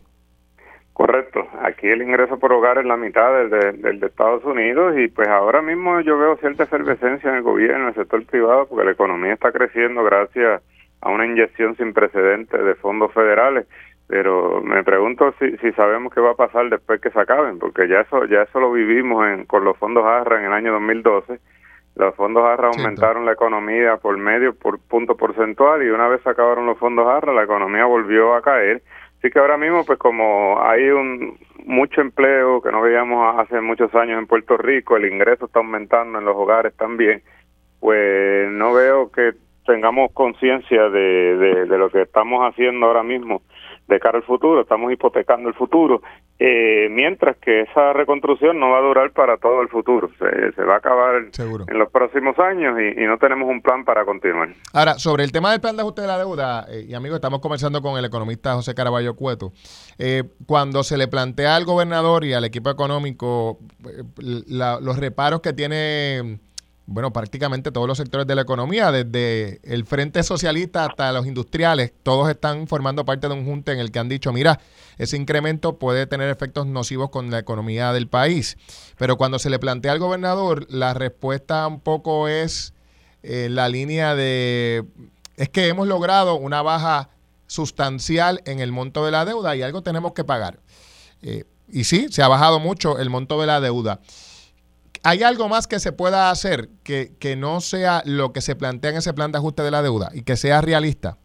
[0.94, 1.40] Correcto,
[1.84, 5.10] aquí el ingreso por hogar es la mitad del de, del de Estados Unidos y
[5.10, 8.86] pues ahora mismo yo veo cierta efervescencia en el gobierno, en el sector privado, porque
[8.86, 10.64] la economía está creciendo gracias
[11.02, 13.68] a una inyección sin precedentes de fondos federales,
[14.08, 17.90] pero me pregunto si, si sabemos qué va a pasar después que se acaben, porque
[17.90, 21.38] ya eso ya eso lo vivimos en, con los fondos ARRA en el año 2012.
[21.96, 26.30] Los fondos ARRA aumentaron la economía por medio por punto porcentual y una vez se
[26.30, 28.82] acabaron los fondos ARRA la economía volvió a caer.
[29.24, 33.96] Así que ahora mismo pues como hay un mucho empleo que no veíamos hace muchos
[33.96, 37.24] años en Puerto Rico, el ingreso está aumentando en los hogares también,
[37.80, 39.32] pues no veo que
[39.66, 43.44] tengamos conciencia de, de, de lo que estamos haciendo ahora mismo
[43.88, 46.02] de cara al futuro, estamos hipotecando el futuro,
[46.40, 50.64] eh, mientras que esa reconstrucción no va a durar para todo el futuro, se, se
[50.64, 51.66] va a acabar Seguro.
[51.68, 54.50] en los próximos años y, y no tenemos un plan para continuar.
[54.74, 57.40] Ahora, sobre el tema del plan de ajuste de la deuda, eh, y amigos, estamos
[57.42, 59.52] conversando con el economista José Caraballo Cueto.
[60.00, 64.04] Eh, cuando se le plantea al gobernador y al equipo económico eh,
[64.48, 66.40] la- los reparos que tiene,
[66.86, 71.94] bueno, prácticamente todos los sectores de la economía, desde el Frente Socialista hasta los industriales,
[72.04, 74.60] todos están formando parte de un junte en el que han dicho, mira,
[74.98, 78.58] ese incremento puede tener efectos nocivos con la economía del país.
[78.98, 82.74] Pero cuando se le plantea al gobernador, la respuesta un poco es
[83.24, 84.86] eh, la línea de
[85.38, 87.10] es que hemos logrado una baja
[87.48, 90.60] sustancial en el monto de la deuda y algo tenemos que pagar.
[91.22, 94.00] Eh, y sí, se ha bajado mucho el monto de la deuda.
[95.04, 98.92] ¿Hay algo más que se pueda hacer que, que no sea lo que se plantea
[98.92, 101.18] en ese plan de ajuste de la deuda y que sea realista?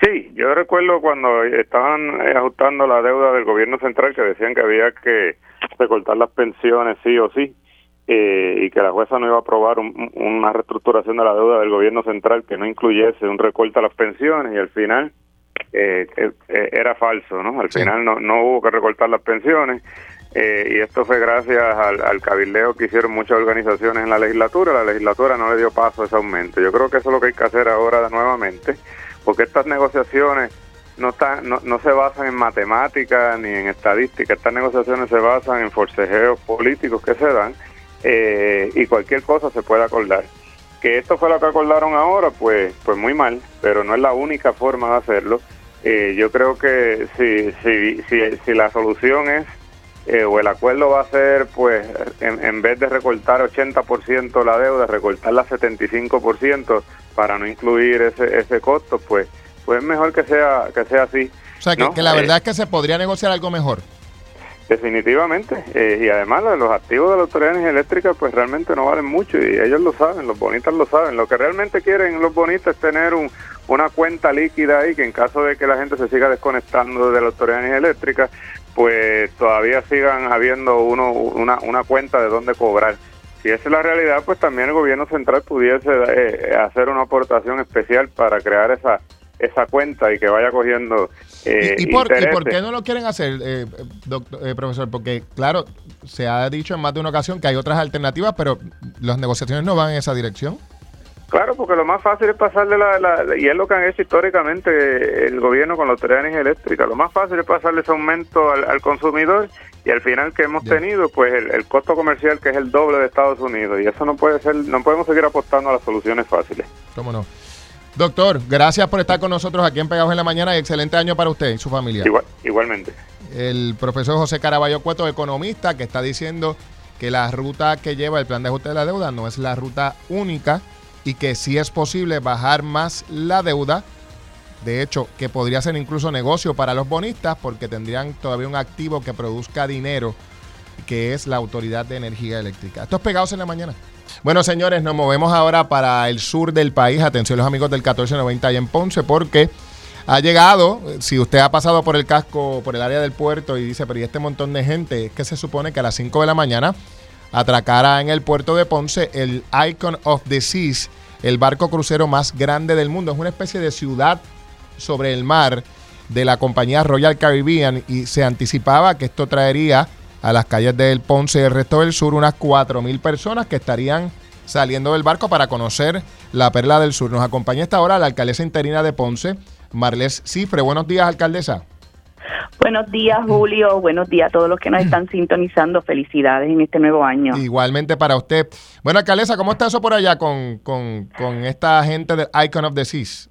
[0.00, 4.60] Sí, yo recuerdo cuando estaban eh, ajustando la deuda del gobierno central que decían que
[4.60, 5.36] había que
[5.78, 7.56] recortar las pensiones sí o sí
[8.06, 11.58] eh, y que la jueza no iba a aprobar un- una reestructuración de la deuda
[11.60, 15.12] del gobierno central que no incluyese un recorte a las pensiones y al final
[15.72, 17.60] eh, eh, era falso, ¿no?
[17.60, 19.82] Al final no, no hubo que recortar las pensiones
[20.40, 24.72] eh, y esto fue gracias al, al cabildeo que hicieron muchas organizaciones en la legislatura.
[24.72, 26.60] La legislatura no le dio paso a ese aumento.
[26.60, 28.76] Yo creo que eso es lo que hay que hacer ahora nuevamente,
[29.24, 30.52] porque estas negociaciones
[30.96, 34.34] no, están, no, no se basan en matemáticas ni en estadística.
[34.34, 37.54] Estas negociaciones se basan en forcejeos políticos que se dan
[38.04, 40.22] eh, y cualquier cosa se puede acordar.
[40.80, 44.12] Que esto fue lo que acordaron ahora, pues, pues muy mal, pero no es la
[44.12, 45.40] única forma de hacerlo.
[45.82, 49.57] Eh, yo creo que si, si, si, si la solución es
[50.08, 51.86] eh, o el acuerdo va a ser, pues,
[52.20, 56.82] en, en vez de recortar 80% la deuda, recortarla 75%
[57.14, 59.28] para no incluir ese, ese costo, pues,
[59.64, 61.30] pues es mejor que sea, que sea así.
[61.58, 61.92] O sea, que, ¿no?
[61.92, 63.80] que la Eh, verdad es que se podría negociar algo mejor.
[64.68, 65.64] Definitivamente.
[65.74, 69.06] Eh, y además los, activos de la autoridad de energía eléctrica pues realmente no valen
[69.06, 71.16] mucho y ellos lo saben, los bonitas lo saben.
[71.16, 73.30] Lo que realmente quieren los bonitas es tener un,
[73.66, 77.20] una cuenta líquida ahí que en caso de que la gente se siga desconectando de
[77.20, 78.28] la autoridad de energía eléctrica,
[78.74, 82.96] pues todavía sigan habiendo uno una, una cuenta de dónde cobrar.
[83.42, 87.60] Si esa es la realidad, pues también el gobierno central pudiese eh, hacer una aportación
[87.60, 89.00] especial para crear esa
[89.38, 91.10] esa cuenta y que vaya cogiendo
[91.44, 92.44] eh, ¿Y, por, ¿Y por intereses.
[92.50, 93.66] qué no lo quieren hacer, eh,
[94.04, 94.90] doctor- eh, profesor?
[94.90, 95.64] Porque, claro,
[96.04, 98.58] se ha dicho en más de una ocasión que hay otras alternativas, pero
[99.00, 100.58] las negociaciones no van en esa dirección.
[101.30, 104.00] Claro, porque lo más fácil es pasarle la, la- y es lo que han hecho
[104.00, 107.90] históricamente el gobierno con la autoridad de energía eléctrica, lo más fácil es pasarle ese
[107.92, 109.48] aumento al, al consumidor
[109.84, 112.98] y al final que hemos tenido pues el, el costo comercial que es el doble
[112.98, 116.26] de Estados Unidos y eso no puede ser, no podemos seguir apostando a las soluciones
[116.26, 116.66] fáciles.
[116.94, 117.24] ¿Cómo no?
[117.94, 121.14] Doctor, gracias por estar con nosotros aquí en Pegados en la Mañana y excelente año
[121.16, 122.04] para usted y su familia.
[122.06, 122.92] Igual- igualmente.
[123.34, 126.56] El profesor José Caraballo Cueto, economista, que está diciendo
[126.98, 129.54] que la ruta que lleva el plan de ajuste de la deuda no es la
[129.54, 130.60] ruta única
[131.08, 133.82] y que sí es posible bajar más la deuda.
[134.62, 139.00] De hecho, que podría ser incluso negocio para los bonistas porque tendrían todavía un activo
[139.00, 140.14] que produzca dinero,
[140.84, 142.82] que es la Autoridad de Energía Eléctrica.
[142.82, 143.72] Esto es Pegados en la Mañana.
[144.22, 147.00] Bueno, señores, nos movemos ahora para el sur del país.
[147.00, 149.48] Atención los amigos del 1490 allá en Ponce, porque
[150.06, 153.64] ha llegado, si usted ha pasado por el casco, por el área del puerto y
[153.64, 155.06] dice, pero ¿y este montón de gente?
[155.06, 156.74] Es que se supone que a las 5 de la mañana
[157.32, 160.90] atracará en el puerto de Ponce el Icon of the Seas,
[161.22, 163.12] el barco crucero más grande del mundo.
[163.12, 164.20] Es una especie de ciudad
[164.76, 165.64] sobre el mar
[166.08, 169.88] de la compañía Royal Caribbean y se anticipaba que esto traería
[170.22, 174.10] a las calles del Ponce y el resto del sur unas 4.000 personas que estarían
[174.46, 176.02] saliendo del barco para conocer
[176.32, 177.10] la Perla del Sur.
[177.10, 179.36] Nos acompaña esta hora la alcaldesa interina de Ponce,
[179.72, 180.62] Marles Cifre.
[180.62, 181.64] Buenos días, alcaldesa.
[182.60, 183.80] Buenos días, Julio.
[183.80, 185.80] Buenos días a todos los que nos están sintonizando.
[185.82, 187.36] Felicidades en este nuevo año.
[187.36, 188.48] Igualmente para usted.
[188.82, 192.74] Bueno, alcaldesa, ¿cómo está eso por allá con, con, con esta gente del Icon of
[192.74, 193.30] the Seas?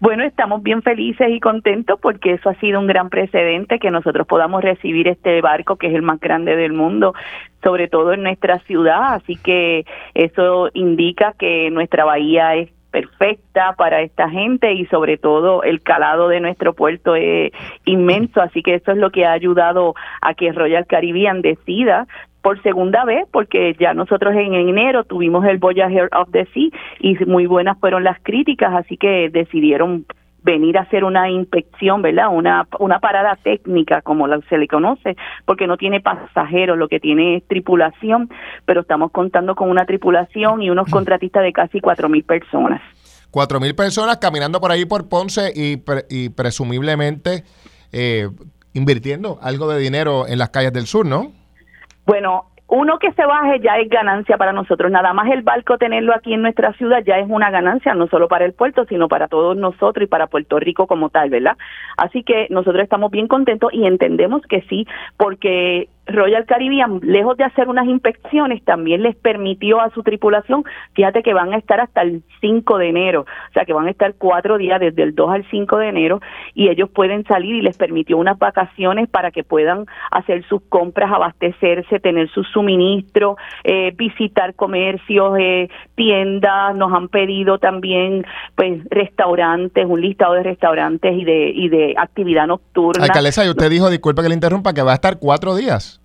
[0.00, 4.26] Bueno, estamos bien felices y contentos porque eso ha sido un gran precedente que nosotros
[4.26, 7.14] podamos recibir este barco que es el más grande del mundo,
[7.62, 9.14] sobre todo en nuestra ciudad.
[9.14, 15.62] Así que eso indica que nuestra bahía es perfecta para esta gente y sobre todo
[15.62, 17.52] el calado de nuestro puerto es
[17.84, 22.06] inmenso, así que eso es lo que ha ayudado a que Royal Caribbean decida
[22.42, 27.24] por segunda vez, porque ya nosotros en enero tuvimos el Voyager of the Sea y
[27.26, 30.06] muy buenas fueron las críticas, así que decidieron
[30.42, 32.28] venir a hacer una inspección, ¿verdad?
[32.30, 37.00] Una, una parada técnica, como la- se le conoce, porque no tiene pasajeros, lo que
[37.00, 38.30] tiene es tripulación,
[38.64, 42.80] pero estamos contando con una tripulación y unos contratistas de casi cuatro mil personas.
[43.30, 47.44] Cuatro mil personas caminando por ahí por Ponce y, pre- y presumiblemente
[47.92, 48.28] eh,
[48.72, 51.32] invirtiendo algo de dinero en las calles del sur, ¿no?
[52.06, 54.90] Bueno, uno que se baje ya es ganancia para nosotros.
[54.92, 58.28] Nada más el barco tenerlo aquí en nuestra ciudad ya es una ganancia, no solo
[58.28, 61.56] para el puerto, sino para todos nosotros y para Puerto Rico como tal, ¿verdad?
[61.96, 64.86] Así que nosotros estamos bien contentos y entendemos que sí,
[65.16, 70.64] porque Royal Caribbean, lejos de hacer unas inspecciones, también les permitió a su tripulación,
[70.94, 73.90] fíjate que van a estar hasta el 5 de enero, o sea que van a
[73.90, 76.20] estar cuatro días desde el 2 al 5 de enero
[76.54, 81.10] y ellos pueden salir y les permitió unas vacaciones para que puedan hacer sus compras,
[81.12, 88.24] abastecerse, tener sus suministros, eh, visitar comercios, eh, tiendas, nos han pedido también
[88.54, 93.04] pues restaurantes, un listado de restaurantes y de, y de actividad nocturna.
[93.04, 95.99] Alcaldesa, y usted dijo, disculpe que le interrumpa, que va a estar cuatro días.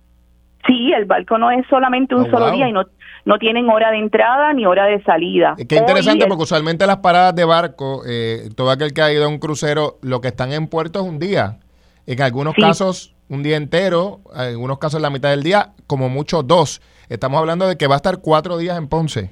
[0.66, 2.54] Sí, el barco no es solamente un Oh, solo wow.
[2.54, 2.82] día y no,
[3.24, 5.54] no tienen hora de entrada ni hora de salida.
[5.68, 9.24] Qué interesante, Hoy, porque usualmente las paradas de barco, eh, todo aquel que ha ido
[9.24, 11.58] a un crucero, lo que están en puerto es un día.
[12.06, 12.60] En algunos Sí.
[12.62, 16.80] casos, un día entero, en algunos casos la mitad del día, como mucho dos.
[17.08, 19.30] Estamos hablando de que va a estar cuatro días en Ponce.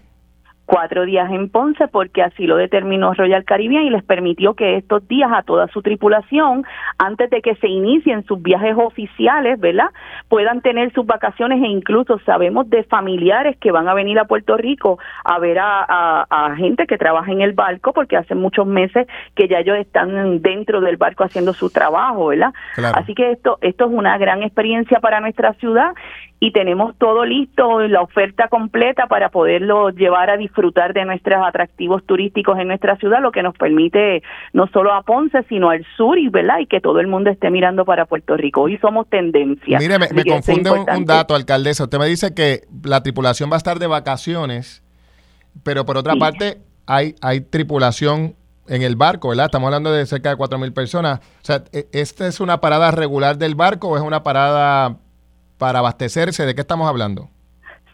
[0.67, 5.07] Cuatro días en Ponce porque así lo determinó Royal Caribbean y les permitió que estos
[5.09, 6.65] días a toda su tripulación,
[6.99, 9.89] antes de que se inicien sus viajes oficiales, ¿verdad?
[10.29, 14.57] Puedan tener sus vacaciones e incluso sabemos de familiares que van a venir a Puerto
[14.57, 18.67] Rico a ver a, a- a gente que trabaja en el barco porque hace muchos
[18.67, 22.53] meses que ya ellos están dentro del barco haciendo su trabajo, ¿verdad?
[22.75, 22.97] Claro.
[22.99, 25.93] Así que esto, esto es una gran experiencia para nuestra ciudad
[26.41, 32.05] y tenemos todo listo, la oferta completa para poderlo llevar a disfrutar de nuestros atractivos
[32.05, 34.23] turísticos en nuestra ciudad, lo que nos permite
[34.53, 36.61] no solo a Ponce, sino al sur y, ¿verdad?
[36.61, 38.63] y que todo el mundo esté mirando para Puerto Rico.
[38.63, 39.79] Hoy somos tendencia.
[39.79, 41.85] Mire, me, confunde un, dato, alcaldesa.
[41.85, 44.83] Usted me dice que la tripulación va a estar de vacaciones,
[45.65, 46.21] pero por otra Sí.
[46.21, 48.35] parte hay, hay tripulación
[48.69, 49.47] en el barco, ¿verdad?
[49.47, 51.19] Estamos hablando de cerca de 4.000 personas.
[51.19, 54.97] O sea, ¿e- ¿esta es una parada regular del barco o es una parada
[55.59, 56.47] para abastecerse?
[56.47, 57.29] ¿De qué estamos hablando?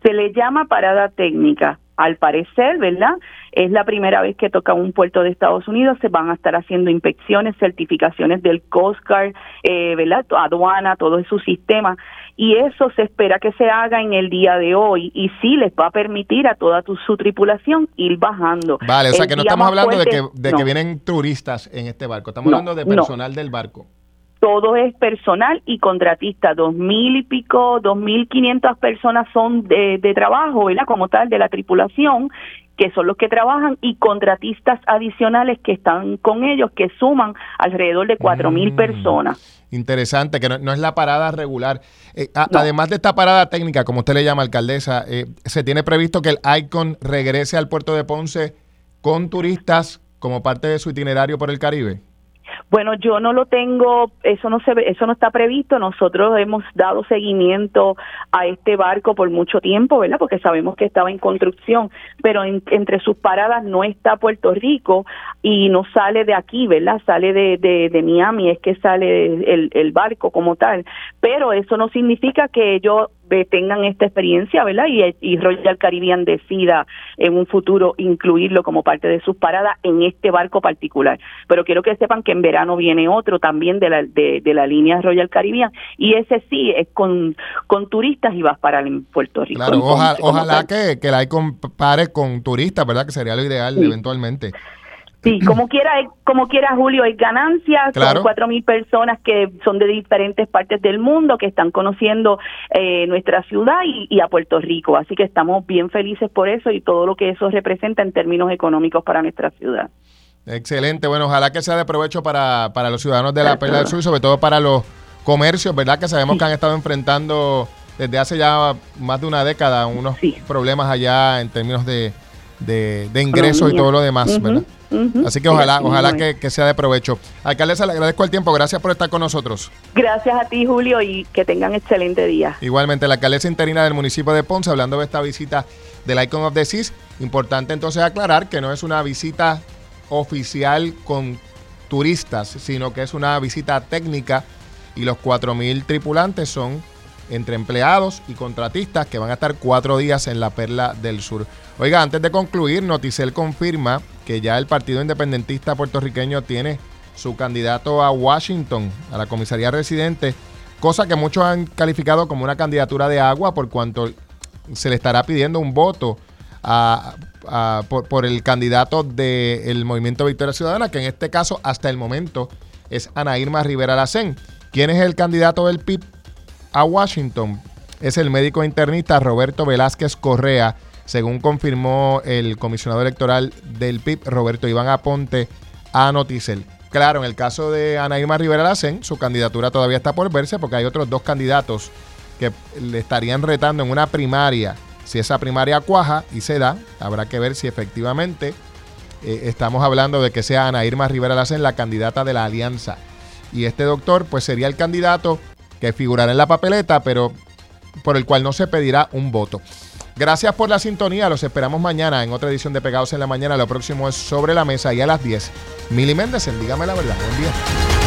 [0.02, 1.78] Se le llama parada técnica.
[2.02, 3.14] Al parecer, ¿verdad?
[3.52, 5.98] Es la primera vez que toca un puerto de Estados Unidos.
[6.00, 10.24] Se van a estar haciendo inspecciones, certificaciones del Coast Guard, eh, ¿verdad?
[10.36, 11.96] Aduana, todo su sistema.
[12.36, 15.10] Y eso se espera que se haga en el día de hoy.
[15.14, 18.78] Y sí les va a permitir a toda tu- su tripulación ir bajando.
[18.86, 20.56] Vale, o sea El que no estamos hablando de que, de no.
[20.58, 22.30] que vienen turistas en este barco.
[22.30, 22.94] Estamos No, hablando de no.
[22.94, 23.86] personal del barco.
[24.40, 26.54] Todo es personal y contratista.
[26.54, 30.84] Dos mil y pico, dos mil quinientas personas son de, de trabajo, ¿verdad?
[30.86, 32.30] Como tal, de la tripulación
[32.76, 38.06] que son los que trabajan, y contratistas adicionales que están con ellos, que suman alrededor
[38.06, 38.76] de cuatro mil Mm.
[38.76, 39.66] personas.
[39.70, 41.82] Interesante, que no, no es la parada regular.
[42.14, 45.82] Eh, a- Además de esta parada técnica, como usted le llama, alcaldesa, eh, ¿se tiene
[45.82, 48.54] previsto que el ICON regrese al puerto de Ponce
[49.02, 52.00] con turistas como parte de su itinerario por el Caribe?
[52.70, 55.78] Bueno, yo no lo tengo, eso no se eso no está previsto.
[55.78, 57.96] Nosotros hemos dado seguimiento
[58.32, 60.18] a este barco por mucho tiempo, ¿verdad?
[60.18, 61.90] Porque sabemos que estaba en construcción,
[62.22, 65.06] pero en- entre sus paradas no está Puerto Rico
[65.42, 67.00] y no sale de aquí, ¿verdad?
[67.06, 70.84] Sale de, de, de Miami, es que sale el, barco como tal.
[71.20, 72.80] Pero eso no significa que eh,
[73.50, 74.84] tengan esta experiencia, ¿verdad?
[74.88, 76.86] Y, y Royal Caribbean decida
[77.16, 81.18] en un futuro incluirlo como parte de sus paradas en este barco particular.
[81.46, 84.66] Pero quiero que sepan que en verano viene otro también de la, de, de la
[84.66, 87.36] línea Royal Caribbean y ese sí es con,
[87.66, 88.82] con turistas y vas para
[89.12, 89.60] Puerto Rico.
[89.60, 89.78] Claro,
[90.20, 90.66] ojalá tal.
[90.66, 93.06] que, que el ICON pare con turistas, ¿verdad?
[93.06, 93.84] Que sería lo ideal Sí.
[93.84, 94.52] eventualmente.
[95.22, 95.92] Sí, como quiera,
[96.24, 97.90] como quiera Julio, es ganancia.
[97.92, 98.16] Claro.
[98.16, 102.38] Son cuatro mil personas que son de diferentes partes del mundo que están conociendo
[102.70, 104.96] eh, nuestra ciudad y, y a Puerto Rico.
[104.96, 108.50] Así que estamos bien felices por eso y todo lo que eso representa en términos
[108.50, 109.90] económicos para nuestra ciudad.
[110.46, 113.86] Excelente, bueno, ojalá que sea de provecho para, para los ciudadanos de la Perla del
[113.86, 114.84] Sur y sobre todo para los
[115.22, 115.98] comercios, ¿verdad?
[115.98, 117.68] Que sabemos que han estado enfrentando
[117.98, 120.16] desde hace ya más de una década unos
[120.48, 122.12] problemas allá en términos de,
[122.60, 124.62] de, de ingresos y todo lo demás, ¿verdad?
[125.24, 127.18] Así que ojalá, ojalá que, que sea de provecho.
[127.44, 129.70] Alcaldesa, le agradezco el tiempo, gracias por estar con nosotros.
[129.94, 132.56] Gracias a ti, Julio, y que tengan excelente día.
[132.60, 135.64] Igualmente, la alcaldesa interina del municipio de Ponce, hablando de esta visita
[136.04, 139.60] del Icon of the Seas, importante entonces aclarar que no es una visita
[140.08, 141.38] oficial con
[141.88, 144.44] turistas, sino que es una visita técnica
[144.96, 146.82] y los 4.000 tripulantes son
[147.30, 151.46] entre empleados y contratistas que van a estar cuatro días en la Perla del Sur.
[151.78, 156.78] Oiga, antes de concluir, Noticel confirma que ya el Partido Independentista puertorriqueño tiene
[157.16, 160.34] su candidato a Washington, a la comisaría residente,
[160.80, 164.10] cosa que muchos han calificado como una candidatura de agua por cuanto
[164.72, 166.18] se le estará pidiendo un voto
[166.62, 167.14] a-
[168.10, 172.50] por el candidato del Movimiento Victoria Ciudadana, que en este caso hasta el momento
[172.90, 174.36] es Ana Irma Rivera Lacén.
[174.72, 176.02] ¿Quién es el candidato del PIB
[176.72, 177.60] a Washington?
[178.00, 184.68] Es el médico internista Roberto Velázquez Correa, según confirmó el comisionado electoral del PIB, Roberto
[184.68, 185.48] Iván Aponte,
[185.92, 186.64] a Noticel.
[186.90, 190.58] Claro, en el caso de Ana Irma Rivera Lacén, su candidatura todavía está por verse
[190.58, 191.90] porque hay otros dos candidatos
[192.38, 194.74] que le estarían retando en una primaria.
[195.04, 198.54] Si esa primaria cuaja y se da, habrá que ver si efectivamente
[199.22, 202.96] eh, estamos hablando de que sea Ana Irma Rivera Lacén la candidata de la alianza.
[203.52, 205.38] Y este doctor, pues sería el candidato
[205.80, 207.32] que figurará en la papeleta, pero
[208.04, 209.60] por el cual no se pedirá un voto.
[210.16, 211.28] Gracias por la sintonía.
[211.28, 213.56] Los esperamos mañana en otra edición de Pegados en la Mañana.
[213.56, 215.50] Lo próximo es sobre la mesa y a las 10.
[215.90, 217.16] Mili Méndez, dígame la verdad.
[217.16, 217.99] Buen día.